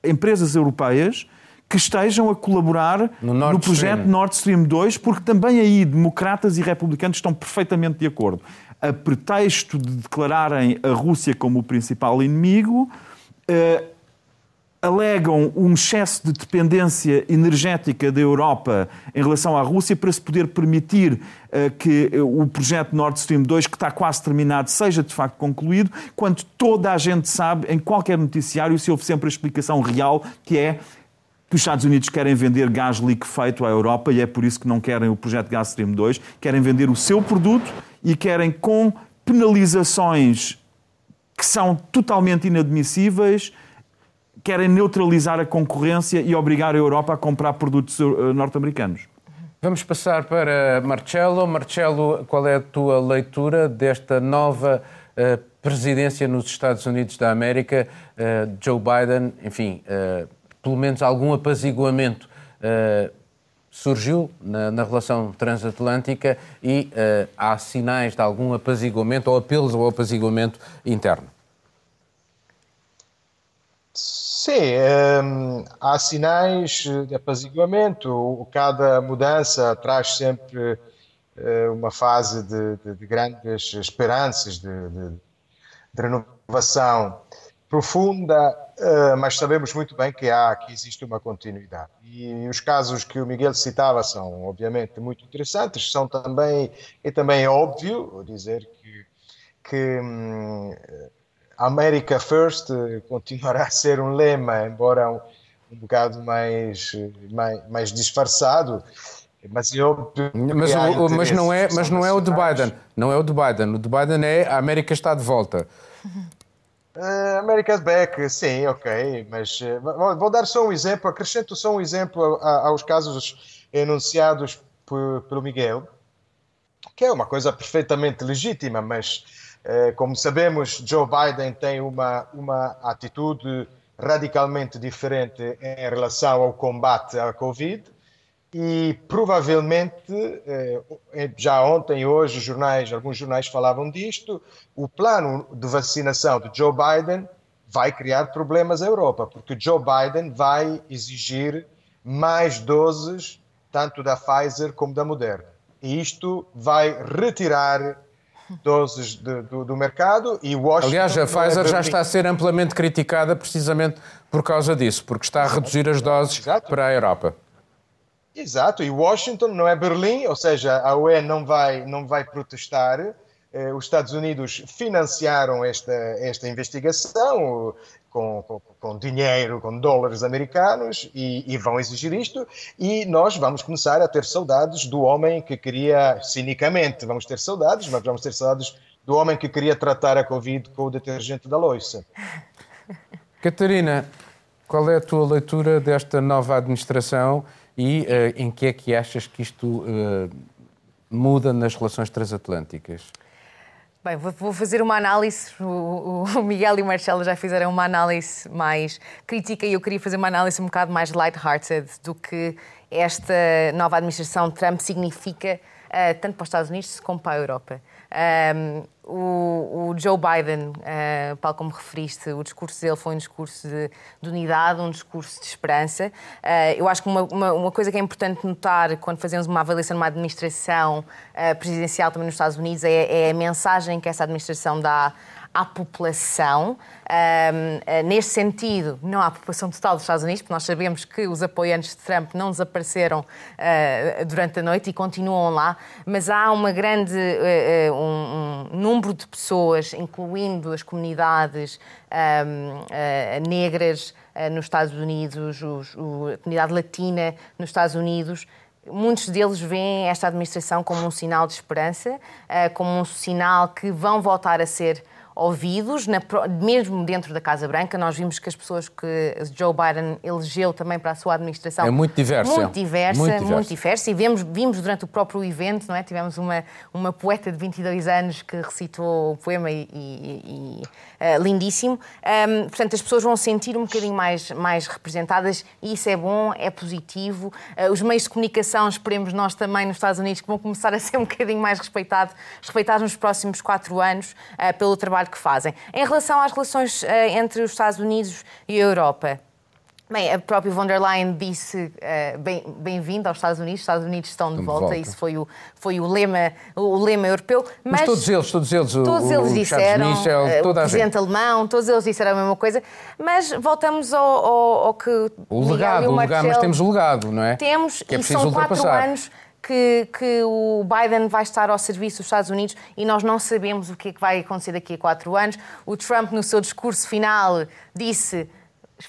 [0.03, 1.27] empresas europeias
[1.69, 4.11] que estejam a colaborar no, no projeto Stream.
[4.11, 8.41] Nord Stream 2, porque também aí democratas e republicanos estão perfeitamente de acordo.
[8.81, 12.89] A pretexto de declararem a Rússia como o principal inimigo,
[13.49, 13.92] uh,
[14.83, 20.49] alegam um excesso de dependência energética da Europa em relação à Rússia para se poder
[20.49, 25.37] permitir uh, que o projeto Nord Stream 2, que está quase terminado, seja de facto
[25.37, 30.21] concluído, quando toda a gente sabe, em qualquer noticiário, se houve sempre a explicação real,
[30.43, 30.79] que é
[31.49, 34.67] que os Estados Unidos querem vender gás liquefeito à Europa e é por isso que
[34.67, 37.71] não querem o projeto Gas Stream 2, querem vender o seu produto
[38.03, 38.91] e querem com
[39.23, 40.57] penalizações
[41.37, 43.53] que são totalmente inadmissíveis
[44.43, 48.03] querem neutralizar a concorrência e obrigar a Europa a comprar produtos eh,
[48.33, 49.07] norte-americanos.
[49.63, 51.47] Vamos passar para Marcelo.
[51.47, 54.83] Marcelo, qual é a tua leitura desta nova
[55.15, 57.87] uh, presidência nos Estados Unidos da América?
[58.17, 60.27] Uh, Joe Biden, enfim, uh,
[60.61, 62.27] pelo menos algum apaziguamento
[63.69, 66.89] surgiu na, na, relação transatlântica e
[67.35, 71.32] há sinais de algum apaziguamento ou apelos ao apaziguamento interno?
[74.43, 74.75] Sim,
[75.23, 78.45] um, há sinais de apaziguamento.
[78.51, 87.21] Cada mudança traz sempre uh, uma fase de, de, de grandes esperanças, de, de renovação
[87.69, 91.93] profunda, uh, mas sabemos muito bem que há, que existe uma continuidade.
[92.03, 95.89] E os casos que o Miguel citava são, obviamente, muito interessantes.
[95.89, 96.69] São também,
[97.01, 99.05] e também é óbvio dizer que,
[99.69, 100.75] que hum,
[101.57, 105.19] America First eh, continuará a ser um lema, embora um,
[105.71, 106.91] um bocado mais,
[107.31, 108.83] mais, mais disfarçado.
[109.49, 110.13] Mas, eu,
[110.55, 112.73] mas, o, mas, não é, mas não é o de Biden.
[112.95, 113.75] Não é o de Biden.
[113.75, 115.67] O de Biden é a América está de volta.
[116.95, 119.27] Uh, America's back, sim, ok.
[119.29, 122.83] Mas uh, vou, vou, dar só um exemplo, acrescento só um exemplo a, a, aos
[122.83, 125.87] casos enunciados por, pelo Miguel,
[126.95, 129.42] que é uma coisa perfeitamente legítima, mas eh,
[129.95, 137.31] como sabemos, Joe Biden tem uma, uma atitude radicalmente diferente em relação ao combate à
[137.31, 137.93] Covid
[138.53, 144.39] e provavelmente, eh, já ontem hoje, jornais, alguns jornais falavam disto,
[144.75, 147.27] o plano de vacinação de Joe Biden
[147.67, 151.65] vai criar problemas à Europa, porque Joe Biden vai exigir
[152.03, 155.45] mais doses, tanto da Pfizer como da Moderna.
[155.81, 158.02] E isto vai retirar
[158.63, 160.87] doses de, do, do, mercado e Washington...
[160.87, 165.03] Aliás, a é Pfizer é já está a ser amplamente criticada precisamente por causa disso,
[165.05, 166.69] porque está a reduzir as doses Exato.
[166.69, 167.35] para a Europa.
[168.35, 173.13] Exato, e Washington não é Berlim, ou seja, a UE não vai, não vai protestar.
[173.53, 177.75] Eh, os Estados Unidos financiaram esta, esta investigação,
[178.13, 182.47] com, com, com, dinheiro, com dólares americanos e, e, vão exigir isto.
[182.77, 187.89] E nós vamos começar a ter saudades do homem que queria, cinicamente, vamos ter saudades,
[187.89, 191.57] mas vamos ter saudades do homem que queria tratar a Covid com o detergente da
[191.57, 192.05] loiça.
[193.41, 194.05] Catarina,
[194.67, 197.43] qual é a tua leitura desta nova administração
[197.75, 200.29] e uh, em que é que achas que isto uh,
[201.09, 203.01] muda nas relações transatlânticas?
[204.03, 205.53] Bem, vou fazer uma análise.
[205.61, 210.17] O Miguel e o Marcelo já fizeram uma análise mais crítica e eu queria fazer
[210.17, 212.57] uma análise um bocado mais light-hearted do que
[212.91, 213.33] esta
[213.73, 217.81] nova administração Trump significa uh, tanto para os Estados Unidos como para a Europa.
[218.13, 223.67] Um, o, o, Joe Biden, uh, tal como referiste, o discurso dele foi um discurso
[223.67, 223.89] de,
[224.21, 226.11] de unidade, um discurso de esperança.
[226.41, 229.59] Uh, eu acho que uma, uma, uma, coisa que é importante notar quando fazemos uma
[229.59, 234.07] avaliação de uma administração uh, presidencial também nos Estados Unidos é, é a mensagem que
[234.07, 235.13] essa administração dá
[235.53, 236.71] à população.
[236.71, 241.27] Um, eh, neste sentido, não à população total dos Estados Unidos, porque nós sabemos que
[241.27, 246.51] os apoiantes de Trump não desapareceram uh, durante a noite e continuam lá, mas há
[246.51, 254.13] uma grande, uh, um, número de pessoas, incluindo as comunidades uh, negras
[254.51, 258.47] nos Estados Unidos, os, o, a comunidade latina nos Estados Unidos,
[258.85, 262.19] Muitos deles veem esta administração como um sinal de esperança,
[262.73, 265.01] como um sinal que vão voltar a ser
[265.35, 266.21] ouvidos, na,
[266.61, 267.97] mesmo dentro da Casa Branca.
[267.97, 271.85] Nós vimos que as pessoas que Joe Biden elegeu também para a sua administração.
[271.85, 272.53] É muito diversa.
[272.53, 273.53] Muito diversa, muito diversa.
[273.53, 274.11] Muito diversa.
[274.11, 276.03] E vemos, vimos durante o próprio evento, não é?
[276.03, 281.41] Tivemos uma, uma poeta de 22 anos que recitou o poema e, e, e uh,
[281.41, 281.99] lindíssimo.
[282.47, 286.53] Um, portanto, as pessoas vão sentir um bocadinho mais, mais representadas e isso é bom,
[286.55, 287.51] é positivo.
[287.77, 290.99] Uh, os meios de comunicação, esperemos nós também nos Estados Unidos, que vão começar a
[290.99, 295.37] ser um bocadinho mais respeitados, respeitados nos próximos quatro anos uh, pelo trabalho trabalho que
[295.37, 295.73] fazem.
[295.93, 299.39] Em relação às relações eh, entre os Estados Unidos e a Europa,
[300.09, 304.05] Bem, a própria von der Leyen disse uh, bem-vindo bem aos Estados Unidos, os Estados
[304.05, 304.81] Unidos estão de, volta.
[304.81, 307.65] volta, isso foi o, foi o, lema, o lema europeu.
[307.83, 310.83] Mas, mas todos eles, todos eles, todos o, eles o disseram, Michel, eh, toda o
[310.83, 312.83] presidente alemão, todos eles disseram a mesma coisa,
[313.17, 315.31] mas voltamos ao, ao, ao que...
[315.49, 317.55] O legado, o legado, mas temos o legado, não é?
[317.55, 319.31] Temos, que é e são quatro anos
[319.65, 323.89] que, que, o Biden vai estar ao serviço dos Estados Unidos e nós não sabemos
[323.89, 325.57] o que, é que vai acontecer daqui a quatro anos.
[325.85, 328.49] O Trump, no seu discurso final, disse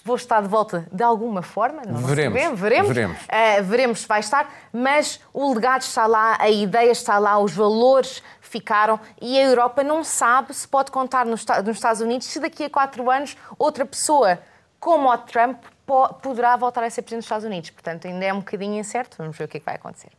[0.03, 3.19] vou estar de volta de alguma forma, não veremos, sabemos, veremos, veremos.
[3.23, 7.53] Uh, veremos se vai estar, mas o legado está lá, a ideia está lá, os
[7.53, 12.40] valores ficaram e a Europa não sabe se pode contar nos, nos Estados Unidos se
[12.40, 14.38] daqui a quatro anos outra pessoa
[14.81, 15.62] como o Trump
[16.23, 17.71] poderá voltar a ser presidente dos Estados Unidos.
[17.71, 20.11] Portanto, ainda é um bocadinho incerto, vamos ver o que, é que vai acontecer.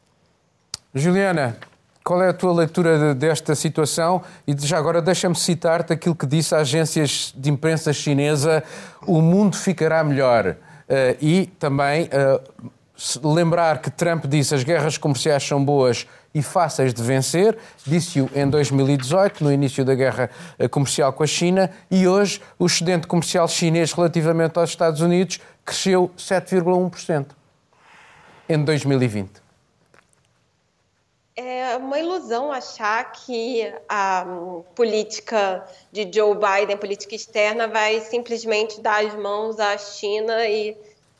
[0.98, 1.58] Juliana,
[2.06, 4.22] qual é a tua leitura desta situação?
[4.48, 8.64] E já agora deixa-me citar-te aquilo que disse a agências de imprensa chinesa:
[9.06, 10.56] o mundo ficará melhor.
[10.88, 16.94] Uh, e também uh, lembrar que Trump disse as guerras comerciais são boas e fáceis
[16.94, 20.30] de vencer, disse-o em 2018, no início da guerra
[20.60, 25.40] eh, comercial com a China, e hoje o excedente comercial chinês relativamente aos Estados Unidos
[25.64, 27.28] cresceu 7,1%
[28.50, 29.45] em 2020
[31.36, 34.26] é uma ilusão achar que a
[34.74, 40.78] política de Joe Biden, política externa, vai simplesmente dar as mãos à China e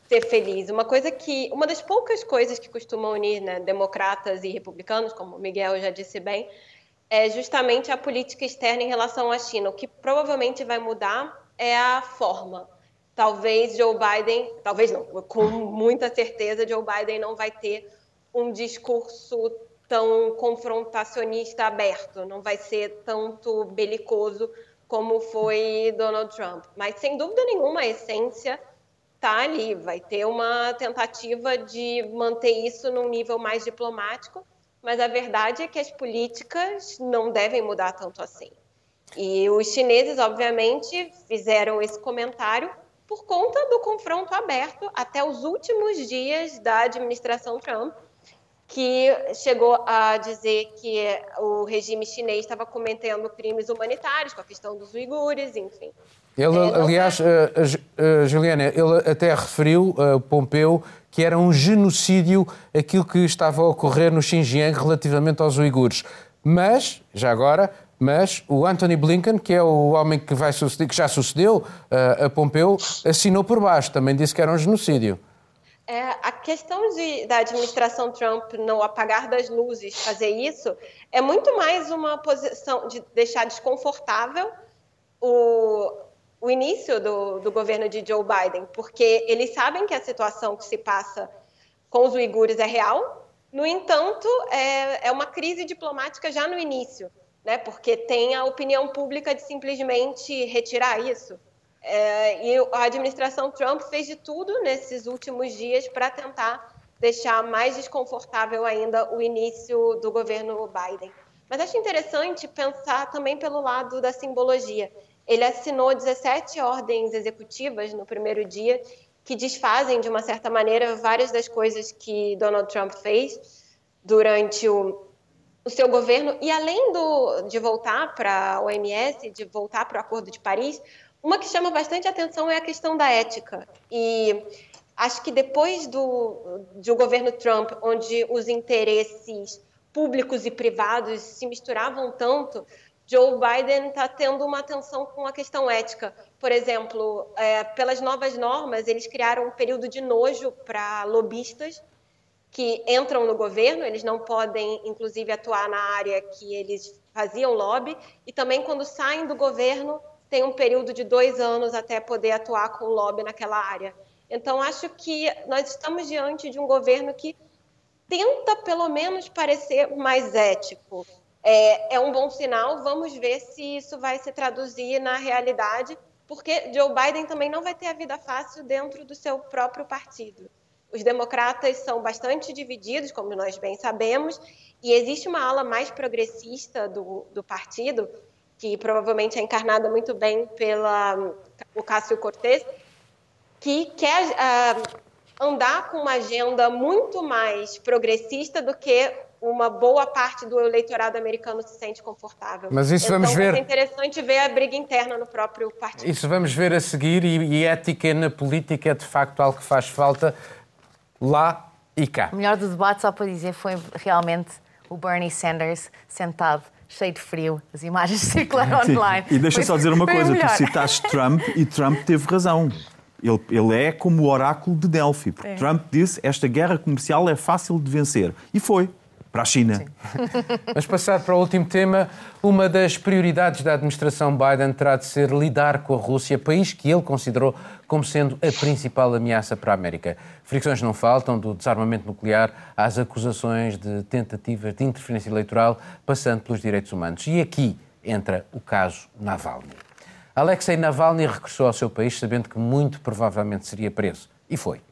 [0.08, 0.70] ser feliz.
[0.70, 5.36] Uma coisa que, uma das poucas coisas que costumam unir né, democratas e republicanos, como
[5.36, 6.48] o Miguel já disse bem,
[7.10, 9.68] é justamente a política externa em relação à China.
[9.68, 12.68] O que provavelmente vai mudar é a forma.
[13.14, 17.90] Talvez Joe Biden, talvez não, com muita certeza, Joe Biden não vai ter
[18.32, 19.50] um discurso
[19.88, 24.50] tão confrontacionista aberto, não vai ser tanto belicoso
[24.88, 26.64] como foi Donald Trump.
[26.76, 28.60] Mas, sem dúvida nenhuma, a essência
[29.14, 29.74] está ali.
[29.74, 34.46] Vai ter uma tentativa de manter isso num nível mais diplomático,
[34.82, 38.50] mas a verdade é que as políticas não devem mudar tanto assim.
[39.16, 42.70] E os chineses, obviamente, fizeram esse comentário
[43.06, 47.94] por conta do confronto aberto até os últimos dias da administração Trump
[48.68, 54.76] que chegou a dizer que o regime chinês estava cometendo crimes humanitários com a questão
[54.76, 55.90] dos uigures, enfim.
[56.36, 57.52] Ele, aliás, é...
[58.24, 59.94] uh, Juliana, ele até referiu,
[60.28, 66.04] Pompeu, que era um genocídio aquilo que estava a ocorrer no Xinjiang relativamente aos uigures.
[66.44, 70.94] Mas, já agora, mas o Anthony Blinken, que é o homem que, vai suceder, que
[70.94, 75.18] já sucedeu a Pompeu, assinou por baixo, também disse que era um genocídio.
[75.88, 80.76] É, a questão de, da administração Trump não apagar das luzes fazer isso
[81.12, 84.50] é muito mais uma posição de deixar desconfortável
[85.20, 85.92] o,
[86.40, 90.64] o início do, do governo de Joe Biden, porque eles sabem que a situação que
[90.64, 91.30] se passa
[91.88, 97.10] com os uigures é real, no entanto, é, é uma crise diplomática já no início,
[97.44, 101.38] né, porque tem a opinião pública de simplesmente retirar isso.
[101.88, 107.76] É, e a administração Trump fez de tudo nesses últimos dias para tentar deixar mais
[107.76, 111.12] desconfortável ainda o início do governo Biden.
[111.48, 114.90] Mas acho interessante pensar também pelo lado da simbologia.
[115.28, 118.82] Ele assinou 17 ordens executivas no primeiro dia
[119.24, 123.38] que desfazem, de uma certa maneira, várias das coisas que Donald Trump fez
[124.02, 125.06] durante o,
[125.64, 126.36] o seu governo.
[126.40, 130.82] E além do, de voltar para a OMS, de voltar para o Acordo de Paris,
[131.26, 133.66] uma que chama bastante atenção é a questão da ética.
[133.90, 134.46] E
[134.96, 139.60] acho que depois do, do governo Trump, onde os interesses
[139.92, 142.64] públicos e privados se misturavam tanto,
[143.08, 146.14] Joe Biden está tendo uma atenção com a questão ética.
[146.38, 151.82] Por exemplo, é, pelas novas normas, eles criaram um período de nojo para lobistas
[152.52, 157.96] que entram no governo, eles não podem, inclusive, atuar na área que eles faziam lobby,
[158.24, 162.70] e também quando saem do governo, tem um período de dois anos até poder atuar
[162.78, 163.94] com o lobby naquela área.
[164.28, 167.36] Então, acho que nós estamos diante de um governo que
[168.08, 171.06] tenta pelo menos parecer mais ético.
[171.42, 176.72] É, é um bom sinal, vamos ver se isso vai se traduzir na realidade, porque
[176.72, 180.50] Joe Biden também não vai ter a vida fácil dentro do seu próprio partido.
[180.92, 184.40] Os democratas são bastante divididos, como nós bem sabemos,
[184.82, 188.08] e existe uma ala mais progressista do, do partido,
[188.58, 191.32] que provavelmente é encarnada muito bem pela
[191.74, 192.64] o Cássio Cortez,
[193.60, 194.98] que quer uh,
[195.40, 201.62] andar com uma agenda muito mais progressista do que uma boa parte do eleitorado americano
[201.62, 202.70] se sente confortável.
[202.72, 203.54] Mas isso então, vamos ver.
[203.54, 206.08] É interessante ver a briga interna no próprio partido.
[206.08, 209.64] Isso vamos ver a seguir e, e ética na política é de facto algo que
[209.64, 210.34] faz falta
[211.20, 212.30] lá e cá.
[212.32, 214.50] O melhor do debate, só para dizer, foi realmente
[214.88, 219.26] o Bernie Sanders sentado cheio de frio, as imagens circularam online.
[219.30, 222.70] E deixa só dizer uma coisa: tu citaste Trump e Trump teve razão.
[223.22, 225.32] Ele, ele é como o oráculo de Delphi.
[225.32, 225.54] Porque é.
[225.54, 228.34] Trump disse esta guerra comercial é fácil de vencer.
[228.52, 228.90] E foi
[229.36, 229.84] para a China.
[230.74, 232.08] Mas passar para o último tema,
[232.42, 236.90] uma das prioridades da administração Biden terá de ser lidar com a Rússia, país que
[236.90, 237.54] ele considerou
[237.86, 240.16] como sendo a principal ameaça para a América.
[240.42, 246.62] Fricções não faltam, do desarmamento nuclear às acusações de tentativas de interferência eleitoral, passando pelos
[246.62, 247.26] direitos humanos.
[247.26, 249.68] E aqui entra o caso Navalny.
[250.34, 254.30] Alexei Navalny regressou ao seu país sabendo que muito provavelmente seria preso.
[254.48, 254.85] E foi.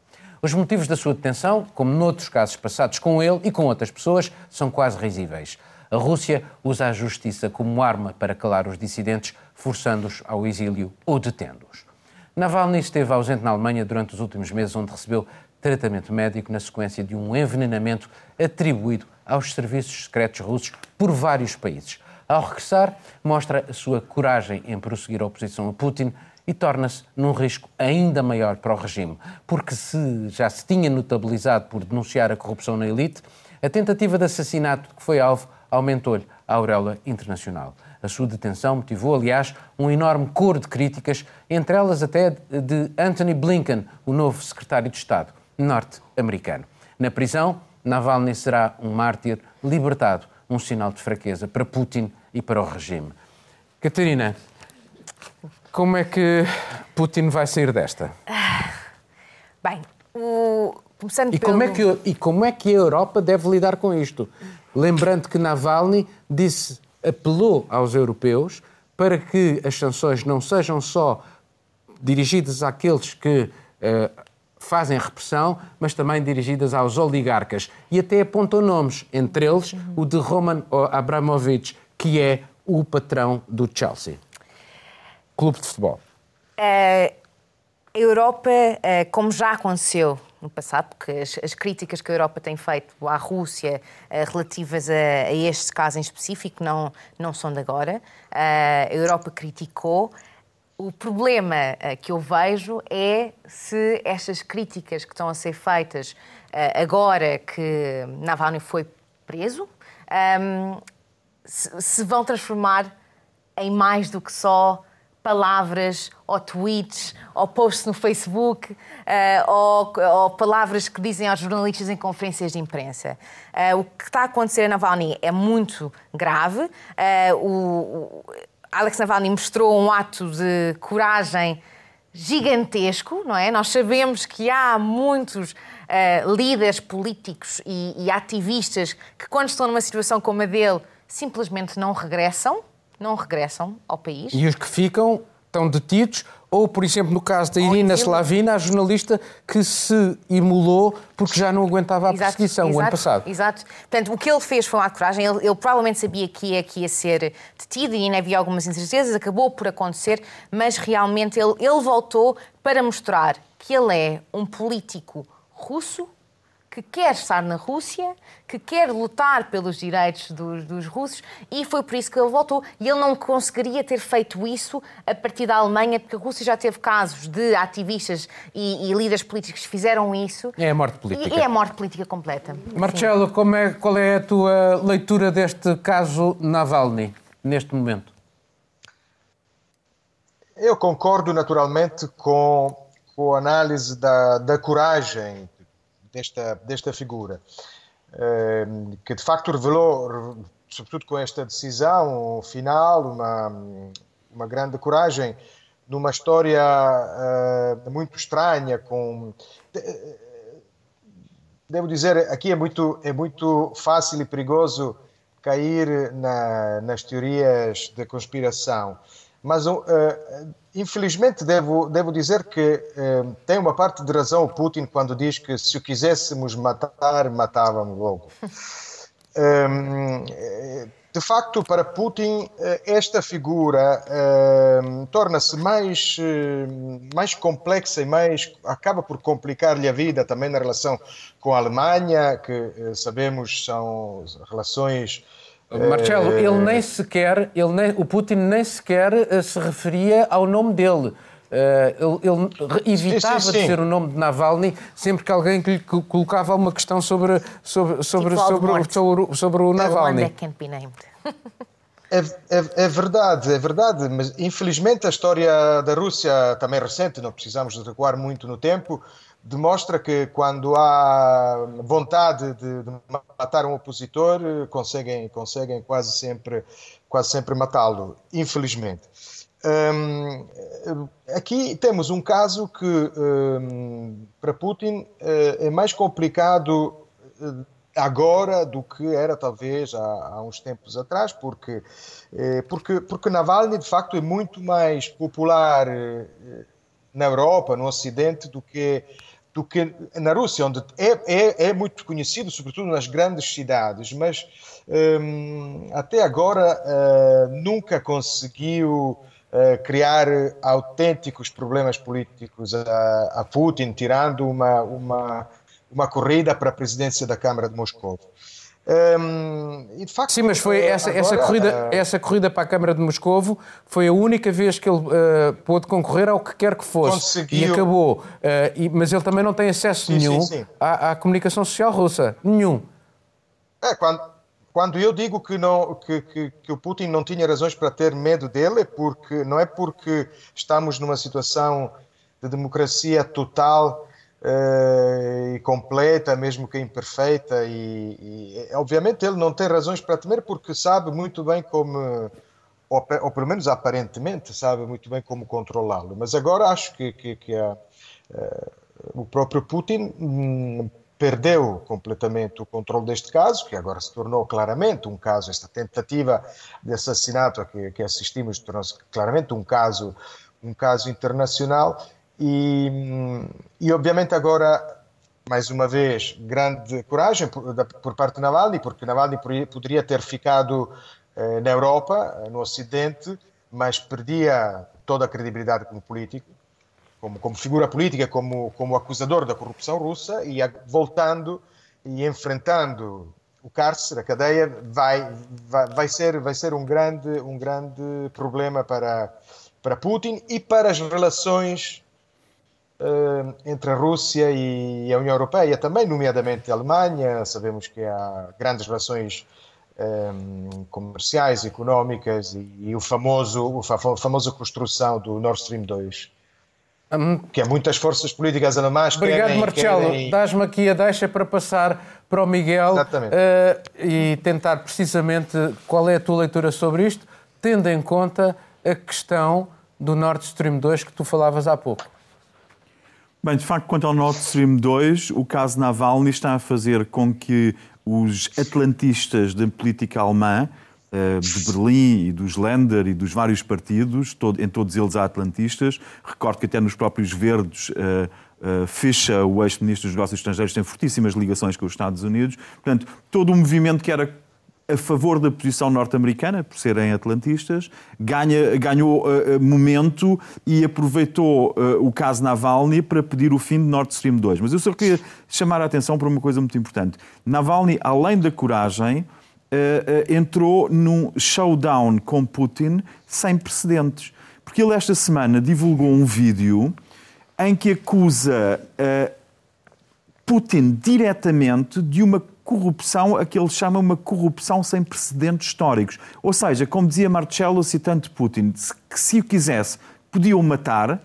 [0.44, 4.30] Os motivos da sua detenção, como noutros casos passados com ele e com outras pessoas,
[4.50, 5.56] são quase risíveis.
[5.90, 11.18] A Rússia usa a justiça como arma para calar os dissidentes, forçando-os ao exílio ou
[11.18, 11.86] detendo-os.
[12.36, 15.26] Navalny esteve ausente na Alemanha durante os últimos meses, onde recebeu
[15.62, 22.00] tratamento médico na sequência de um envenenamento atribuído aos serviços secretos russos por vários países.
[22.28, 26.12] Ao regressar, mostra a sua coragem em prosseguir a oposição a Putin
[26.46, 31.66] e torna-se num risco ainda maior para o regime, porque se já se tinha notabilizado
[31.66, 33.22] por denunciar a corrupção na elite,
[33.62, 37.74] a tentativa de assassinato que foi alvo aumentou-lhe a auréola internacional.
[38.02, 43.32] A sua detenção motivou, aliás, um enorme coro de críticas, entre elas até de Anthony
[43.32, 46.64] Blinken, o novo secretário de Estado norte-americano.
[46.98, 52.60] Na prisão, Navalny será um mártir libertado, um sinal de fraqueza para Putin e para
[52.60, 53.12] o regime.
[53.80, 54.36] Catarina,
[55.74, 56.44] como é que
[56.94, 58.12] Putin vai sair desta?
[59.60, 59.82] Bem,
[60.14, 60.72] o...
[60.96, 61.52] começando e pelo...
[61.52, 64.28] como é que E como é que a Europa deve lidar com isto?
[64.72, 68.62] Lembrando que Navalny disse, apelou aos europeus
[68.96, 71.24] para que as sanções não sejam só
[72.00, 74.22] dirigidas àqueles que uh,
[74.56, 77.68] fazem repressão, mas também dirigidas aos oligarcas.
[77.90, 83.68] E até apontou nomes, entre eles o de Roman Abramovich, que é o patrão do
[83.72, 84.18] Chelsea
[85.36, 86.00] clube de futebol?
[86.56, 87.10] a
[87.98, 88.50] Europa,
[89.10, 93.16] como já aconteceu no passado, porque as, as, críticas que a Europa tem feito à
[93.16, 98.00] Rússia relativas a, a, este caso em específico não, não são de agora.
[98.30, 100.12] a Europa criticou.
[100.76, 106.14] O problema que eu vejo é se estas críticas que estão a ser feitas
[106.74, 108.86] agora que Navalny foi
[109.26, 109.68] preso
[111.44, 112.96] se vão transformar
[113.56, 114.82] em mais do que só
[115.24, 118.76] palavras ou tweets ou posts no Facebook uh,
[119.50, 123.18] ou, ou, palavras que dizem aos jornalistas em conferências de imprensa.
[123.54, 126.60] Uh, o que está a acontecer a Navalny é muito grave.
[126.60, 128.24] Uh, o, o
[128.70, 131.62] Alex Navalny mostrou um ato de coragem
[132.12, 133.50] gigantesco, não é?
[133.50, 139.80] Nós sabemos que há muitos uh, líderes políticos e, e, ativistas que, quando estão numa
[139.80, 142.62] situação como a dele, simplesmente não regressam
[143.04, 144.32] não regressam ao país.
[144.32, 148.58] E os que ficam estão detidos, ou, por exemplo, no caso da Irina Slavina, a
[148.58, 153.28] jornalista que se imolou porque já não aguentava a exato, perseguição exato, o ano passado.
[153.28, 153.64] Exato.
[153.64, 155.24] Portanto, o que ele fez foi um ato de coragem.
[155.24, 159.14] Ele, ele, provavelmente sabia que ia, que ia ser detido e ainda havia algumas incertezas,
[159.14, 165.26] acabou por acontecer, mas realmente ele, ele voltou para mostrar que ele é um político
[165.50, 166.08] russo
[166.74, 168.16] que quer estar na Rússia,
[168.48, 172.64] que quer lutar pelos direitos dos, dos, russos e foi por isso que ele voltou.
[172.80, 176.56] E ele não conseguiria ter feito isso a partir da Alemanha, porque a Rússia já
[176.56, 180.52] teve casos de ativistas e, e líderes políticos que fizeram isso.
[180.58, 181.36] É a morte política.
[181.36, 182.56] E é a morte política completa.
[182.74, 188.12] Marcelo, como é, qual é a tua leitura deste caso Navalny, neste momento?
[190.56, 192.76] Eu concordo naturalmente com,
[193.14, 195.48] com a análise da, da coragem
[196.14, 197.40] desta, desta figura,
[198.16, 200.38] ehm, que de facto revelou,
[200.70, 203.48] sobretudo com esta decisão final, uma,
[204.32, 205.36] uma grande coragem
[205.86, 206.62] numa história
[207.86, 209.34] uh, muito estranha, com
[211.68, 214.96] devo dizer, aqui é muito, é muito fácil e perigoso
[215.42, 218.98] cair na, nas teorias de conspiração.
[219.44, 219.84] Mas, uh,
[220.74, 225.38] infelizmente, devo, devo dizer que uh, tem uma parte de razão o Putin quando diz
[225.38, 228.28] que se o quiséssemos matar, matávamos logo.
[229.36, 230.24] um,
[231.12, 232.48] de facto, para Putin,
[232.84, 240.24] esta figura uh, torna-se mais, uh, mais complexa e mais acaba por complicar-lhe a vida
[240.24, 240.98] também na relação
[241.38, 245.24] com a Alemanha, que uh, sabemos são relações
[245.70, 250.72] Marcelo, ele nem sequer, ele nem, o Putin nem sequer uh, se referia ao nome
[250.74, 251.12] dele.
[251.50, 253.60] Uh, ele, ele, evitava sim, sim, sim.
[253.62, 258.34] dizer o nome de Navalny sempre que alguém lhe colocava uma questão sobre, sobre, sobre,
[258.34, 260.32] tipo sobre, sobre, sobre, o Navalny.
[262.10, 267.32] É, é, é, verdade, é verdade, mas infelizmente a história da Rússia, também recente, não
[267.32, 269.02] precisamos de recuar muito no tempo,
[269.44, 272.90] demonstra que quando há vontade de, de
[273.38, 274.40] matar um opositor,
[274.70, 276.64] conseguem, conseguem quase sempre,
[277.08, 279.02] quase sempre matá-lo, infelizmente.
[279.64, 280.46] Um,
[281.34, 287.06] aqui temos um caso que um, para Putin eh, é mais complicado
[287.40, 287.64] eh,
[287.96, 291.82] agora do que era talvez há, há uns tempos atrás, porque,
[292.34, 295.86] eh, porque, porque Navalny de facto é muito mais popular
[297.14, 299.02] na Europa, no Ocidente, do que
[299.54, 304.44] do que na Rússia, onde é, é, é muito conhecido, sobretudo nas grandes cidades, mas
[304.88, 309.16] um, até agora uh, nunca conseguiu
[309.52, 310.26] uh, criar
[310.60, 315.48] autênticos problemas políticos a, a Putin, tirando uma, uma,
[315.88, 318.18] uma corrida para a presidência da Câmara de Moscou.
[319.96, 321.94] E de facto, Sim, mas foi essa, agora, essa, corrida, uh...
[321.94, 325.86] essa corrida para a Câmara de Moscovo foi a única vez que ele uh, pôde
[325.86, 327.12] concorrer ao que quer que fosse.
[327.12, 327.68] Conseguiu...
[327.68, 328.18] E acabou.
[328.18, 328.22] Uh,
[328.76, 330.66] e, mas ele também não tem acesso sim, nenhum sim, sim.
[330.78, 332.36] À, à, comunicação social russa.
[332.44, 332.82] Nenhum.
[333.82, 334.20] É, quando,
[334.70, 338.14] quando eu digo que, não, que, que, que o Putin não tinha razões para ter
[338.14, 341.90] medo dele, é porque, não é porque estamos numa situação
[342.42, 344.06] de democracia total
[344.46, 350.74] e completa, mesmo que imperfeita, e, e, obviamente ele não tem razões para temer porque
[350.74, 352.30] sabe muito bem como,
[352.88, 356.14] ou, ou pelo menos aparentemente sabe muito bem como controlá-lo.
[356.14, 358.72] Mas agora acho que, que, que a, uh,
[359.14, 365.08] o próprio Putin hum, perdeu completamente o controle deste caso, que agora se tornou claramente
[365.08, 366.44] um caso, esta tentativa
[366.82, 370.14] de assassinato a que, que assistimos tornou-se claramente um caso,
[370.62, 371.96] um caso internacional
[372.38, 372.90] e,
[373.80, 375.02] e obviamente agora,
[375.48, 379.38] mais uma vez, grande coragem por, por parte de Navalny, porque Navalny
[379.70, 380.90] poderia ter ficado
[381.36, 383.38] eh, na Europa, no Ocidente,
[383.70, 386.46] mas perdia toda a credibilidade como político,
[387.20, 391.62] como, como figura política, como, como acusador da corrupção russa, e voltando
[392.04, 393.32] e enfrentando
[393.62, 395.34] o cárcere, a cadeia, vai,
[395.66, 399.32] vai, vai, ser, vai ser um grande, um grande problema para,
[399.82, 402.03] para Putin e para as relações
[403.66, 407.44] entre a Rússia e a União Europeia, também, nomeadamente a Alemanha.
[407.44, 409.46] Sabemos que há grandes relações
[409.98, 416.30] um, eh, comerciais, económicas e, e, o famoso, a famosa construção do Nord Stream 2.
[417.12, 417.38] Hum.
[417.52, 420.00] Que é muitas forças políticas alemãs Obrigado, querem, Marcelo.
[420.06, 420.30] Querem...
[420.30, 426.16] Dás-me aqui a deixa para passar para o Miguel uh, e tentar precisamente qual é
[426.16, 427.26] a tua leitura sobre isto,
[427.60, 429.68] tendo em conta a questão
[430.00, 432.04] do Nord Stream 2 que tu falavas há pouco.
[433.44, 437.34] Bem, de facto, quanto ao Nord Stream 2, o caso Navalny está a fazer com
[437.34, 440.66] que os atlantistas da política alemã,
[441.12, 446.00] eh, de Berlim e dos Länder e dos vários partidos, em todos eles há atlantistas,
[446.24, 448.30] recordo que até nos próprios Verdes eh,
[448.62, 452.56] eh, Fischer, o ex-ministro dos Negócios Estrangeiros, tem fortíssimas ligações com os Estados Unidos.
[452.82, 454.42] Portanto, todo o movimento que era
[454.86, 462.06] a favor da posição norte-americana, por serem atlantistas, ganha, ganhou uh, momento e aproveitou uh,
[462.06, 464.60] o caso Navalny para pedir o fim de Nord Stream 2.
[464.60, 465.18] Mas eu só queria
[465.48, 467.16] chamar a atenção para uma coisa muito importante.
[467.46, 474.32] Navalny, além da coragem, uh, entrou num showdown com Putin sem precedentes.
[474.64, 476.92] Porque ele, esta semana, divulgou um vídeo
[477.58, 478.80] em que acusa
[480.44, 486.18] Putin diretamente de uma corrupção a que ele chama uma corrupção sem precedentes históricos.
[486.42, 488.72] Ou seja, como dizia Marcello citando Putin,
[489.08, 489.98] que se o quisesse
[490.32, 491.20] podia o matar,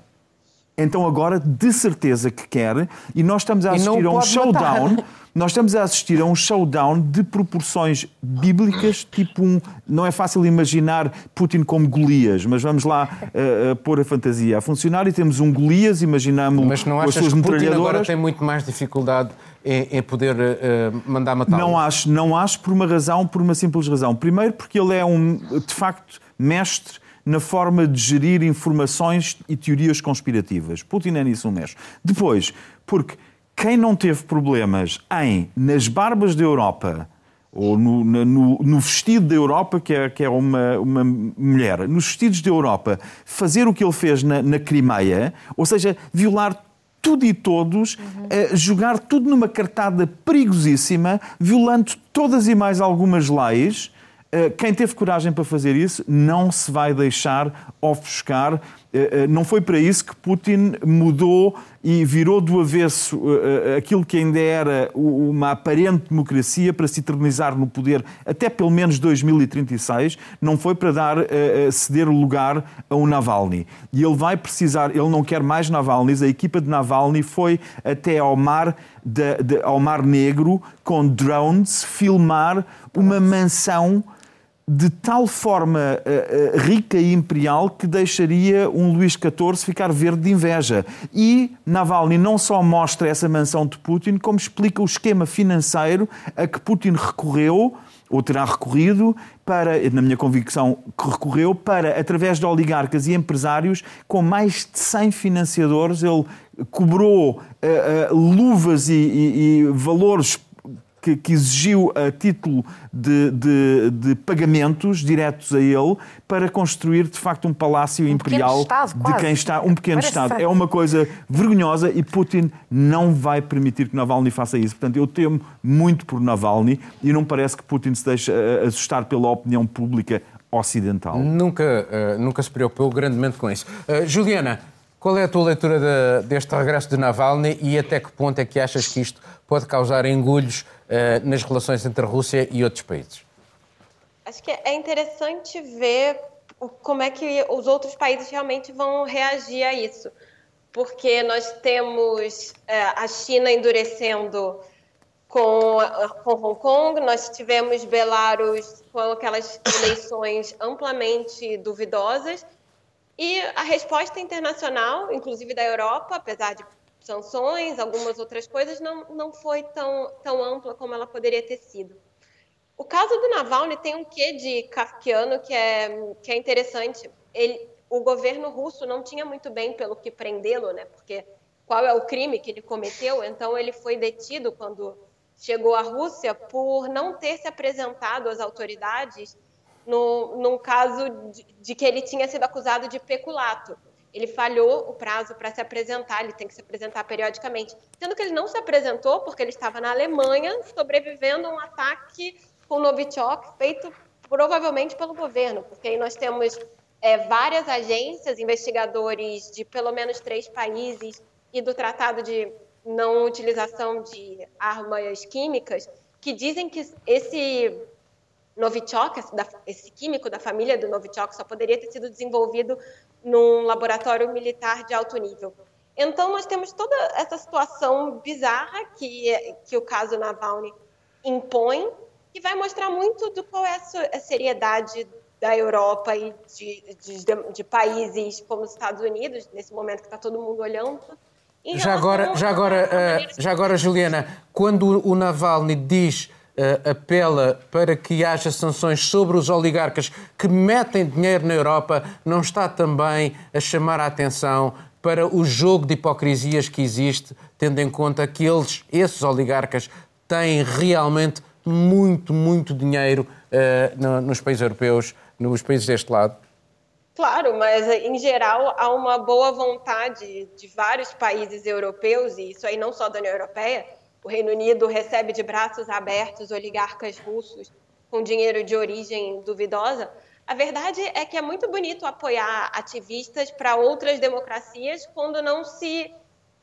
[0.78, 4.90] então agora de certeza que quer, e nós estamos a assistir a um showdown.
[4.90, 5.06] Matar.
[5.40, 9.62] Nós estamos a assistir a um showdown de proporções bíblicas, tipo um.
[9.88, 14.58] Não é fácil imaginar Putin como Golias, mas vamos lá uh, uh, pôr a fantasia
[14.58, 18.18] a funcionar e temos um Golias, imaginamos mas não as suas que Putin agora tem
[18.18, 19.30] muito mais dificuldade
[19.64, 23.56] em, em poder uh, mandar matar Não acho, não acho por uma razão, por uma
[23.56, 24.14] simples razão.
[24.14, 30.02] Primeiro, porque ele é um, de facto, mestre na forma de gerir informações e teorias
[30.02, 30.84] conspirativas.
[30.84, 31.78] Putin é nisso um mestre.
[32.04, 32.54] Depois,
[32.86, 33.16] porque
[33.60, 37.10] quem não teve problemas em, nas barbas da Europa,
[37.52, 42.06] ou no, no, no, vestido da Europa, que é, que é uma, uma mulher, nos
[42.06, 46.64] vestidos da Europa, fazer o que ele fez na, na Crimeia, ou seja, violar
[47.02, 48.54] tudo e todos, uhum.
[48.54, 53.92] uh, jogar tudo numa cartada perigosíssima, violando todas e mais algumas leis,
[54.32, 58.62] eh, quem teve coragem para fazer isso não se vai deixar ofuscar.
[58.92, 63.22] Eh, eh, não foi para isso que Putin mudou e virou do avesso
[63.78, 69.00] aquilo que ainda era uma aparente democracia para se eternizar no poder até pelo menos
[69.00, 70.18] 2036.
[70.42, 71.18] Não foi para dar
[71.72, 73.66] ceder lugar a um Navalny.
[73.94, 76.22] E ele vai precisar, ele não quer mais Navalny.
[76.22, 78.76] A equipa de Navalny foi até ao mar,
[79.06, 84.04] de, de, ao mar Negro com drones filmar uma mansão
[84.72, 90.22] de tal forma uh, uh, rica e imperial que deixaria um Luís XIV ficar verde
[90.22, 90.86] de inveja.
[91.12, 96.08] E Navalny não só mostra essa mansão de Putin, como explica o esquema financeiro
[96.38, 97.76] a que Putin recorreu
[98.12, 103.84] ou terá recorrido para, na minha convicção, que recorreu para, através de oligarcas e empresários,
[104.08, 106.26] com mais de 100 financiadores, ele
[106.70, 110.40] cobrou uh, luvas e, e, e valores
[111.16, 115.96] que, que exigiu a título de, de, de, pagamentos diretos a ele
[116.28, 120.08] para construir de facto um palácio um imperial estado, de quem está um pequeno Parece
[120.08, 120.42] estado.
[120.42, 124.76] É uma coisa vergonhosa e Putin não vai permitir que Navalny faça isso.
[124.76, 129.06] Portanto, eu temo muito por Navalny e não parece que Putin se deixe eh, assustar
[129.06, 131.18] pela opinião pública ocidental.
[131.20, 133.66] Nunca, uh, nunca se preocupou grandemente com isso.
[133.88, 134.60] Uh, Juliana,
[135.00, 138.46] qual é a tua leitura de, deste regresso de Navalny e até que ponto é
[138.46, 140.66] que achas que isto pode causar engulhos uh,
[141.24, 143.24] nas relações entre a Rússia e outros países?
[144.26, 146.20] Acho que é interessante ver
[146.82, 150.12] como é que os outros países realmente vão reagir a isso.
[150.72, 152.54] Porque nós temos uh,
[152.96, 154.60] a China endurecendo
[155.28, 155.78] com,
[156.24, 162.46] com Hong Kong, nós tivemos Belarus com aquelas eleições amplamente duvidosas,
[163.18, 166.64] e a resposta internacional, inclusive da Europa, apesar de
[167.00, 171.96] sanções, algumas outras coisas, não, não foi tão, tão ampla como ela poderia ter sido.
[172.78, 177.10] O caso do Navalny tem um quê de kafkiano que é, que é interessante.
[177.34, 180.86] Ele, o governo russo não tinha muito bem pelo que prendê-lo, né?
[180.86, 181.26] Porque
[181.66, 183.24] qual é o crime que ele cometeu?
[183.24, 184.98] Então ele foi detido quando
[185.38, 189.38] chegou à Rússia por não ter se apresentado às autoridades
[189.86, 193.78] no, num caso de, de que ele tinha sido acusado de peculato
[194.14, 197.76] ele falhou o prazo para se apresentar, ele tem que se apresentar periodicamente.
[198.00, 202.40] Sendo que ele não se apresentou porque ele estava na Alemanha sobrevivendo a um ataque
[202.68, 203.94] com Novichok feito
[204.28, 206.58] provavelmente pelo governo, porque aí nós temos
[207.02, 212.52] é, várias agências, investigadores de pelo menos três países e do Tratado de
[212.86, 215.90] Não Utilização de Armas Químicas,
[216.22, 217.76] que dizem que esse
[218.60, 219.22] Novichok,
[219.66, 222.78] esse químico da família do Novichok, só poderia ter sido desenvolvido
[223.24, 225.54] num laboratório militar de alto nível.
[225.96, 229.34] Então, nós temos toda essa situação bizarra que,
[229.66, 230.74] que o caso Navalny
[231.24, 231.90] impõe,
[232.34, 233.76] que vai mostrar muito do qual é
[234.14, 235.08] a seriedade
[235.40, 240.18] da Europa e de, de, de países como os Estados Unidos, nesse momento que está
[240.18, 241.00] todo mundo olhando.
[241.76, 242.90] Já agora, já, agora,
[243.38, 246.30] já agora, Juliana, quando o Navalny diz
[246.90, 252.68] apela para que haja sanções sobre os oligarcas que metem dinheiro na Europa, não está
[252.68, 258.28] também a chamar a atenção para o jogo de hipocrisias que existe, tendo em conta
[258.28, 259.90] que eles, esses oligarcas,
[260.28, 266.36] têm realmente muito, muito dinheiro uh, no, nos países europeus, nos países deste lado?
[267.16, 272.78] Claro, mas em geral há uma boa vontade de vários países europeus, e isso aí
[272.78, 273.86] não só da União Europeia,
[274.24, 277.72] o Reino Unido recebe de braços abertos oligarcas russos
[278.10, 280.12] com dinheiro de origem duvidosa.
[280.46, 286.14] A verdade é que é muito bonito apoiar ativistas para outras democracias quando não se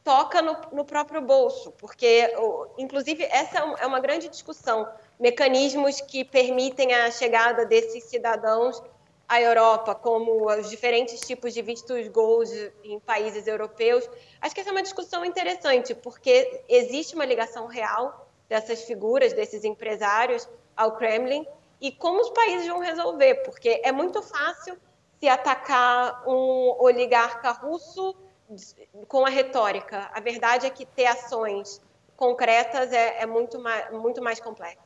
[0.03, 2.33] toca no, no, próprio bolso, porque,
[2.79, 4.89] inclusive, essa é uma grande discussão.
[5.19, 8.83] Mecanismos que permitem a chegada desses cidadãos
[9.29, 14.09] a Europa, como os diferentes tipos de vistos gold em países europeus.
[14.41, 19.65] Acho que essa é uma discussão interessante, porque existe uma ligação real dessas figuras, desses
[19.65, 21.47] empresários ao Kremlin,
[21.81, 24.77] e como os países vão resolver, porque é muito fácil
[25.19, 28.15] se atacar um oligarca russo
[29.09, 30.09] com a retórica.
[30.13, 31.81] A verdade é que ter ações
[32.17, 34.86] concretas é, é muito, mais, muito mais complexo.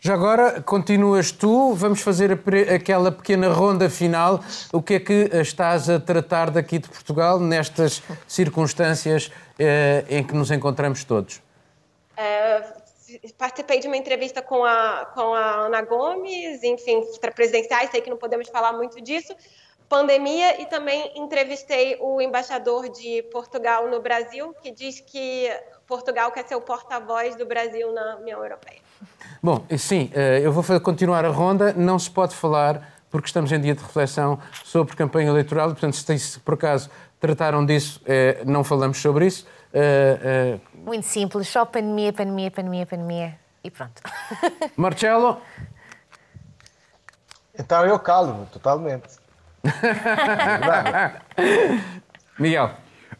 [0.00, 2.32] Já agora, continuas tu, vamos fazer
[2.74, 4.40] aquela pequena ronda final.
[4.72, 10.34] O que é que estás a tratar daqui de Portugal nestas circunstâncias eh, em que
[10.34, 11.40] nos encontramos todos?
[12.16, 12.62] É,
[13.38, 17.00] participei de uma entrevista com a, com a Ana Gomes, enfim,
[17.34, 19.32] presidenciais, sei que não podemos falar muito disso,
[19.88, 25.48] pandemia, e também entrevistei o embaixador de Portugal no Brasil, que diz que
[25.86, 28.81] Portugal quer ser o porta-voz do Brasil na União Europeia.
[29.42, 31.72] Bom, sim, eh, eu vou continuar a ronda.
[31.72, 36.38] Não se pode falar, porque estamos em dia de reflexão sobre campanha eleitoral, portanto, se
[36.38, 36.88] por acaso
[37.18, 39.44] trataram disso, eh, não falamos sobre isso.
[39.74, 44.00] Eh, Muito simples, só pandemia, pandemia, pandemia, pandemia e pronto.
[44.76, 45.38] Marcelo?
[47.58, 49.08] Então eu calmo, totalmente.
[52.38, 52.70] Miguel?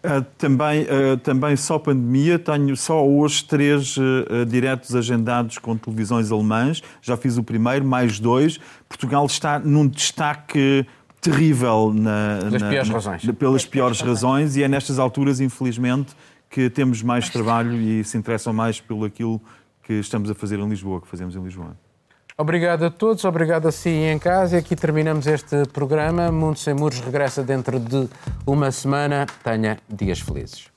[0.05, 6.33] Uh, também, uh, também só pandemia, tenho só hoje três uh, diretos agendados com televisões
[6.33, 6.83] alemãs.
[7.01, 8.59] Já fiz o primeiro, mais dois.
[8.89, 10.85] Portugal está num destaque
[11.21, 13.25] terrível na, pelas, na, piores, razões.
[13.25, 16.17] Na, pelas piores razões e é nestas alturas, infelizmente,
[16.51, 19.41] que temos mais trabalho e se interessam mais pelo aquilo
[19.85, 21.77] que estamos a fazer em Lisboa, que fazemos em Lisboa.
[22.37, 24.57] Obrigado a todos, obrigado a si em casa.
[24.57, 26.33] E aqui terminamos este programa.
[26.33, 28.09] Mundo Sem Muros regressa dentro de
[28.47, 29.27] uma semana.
[29.45, 30.73] Tenha dias felizes.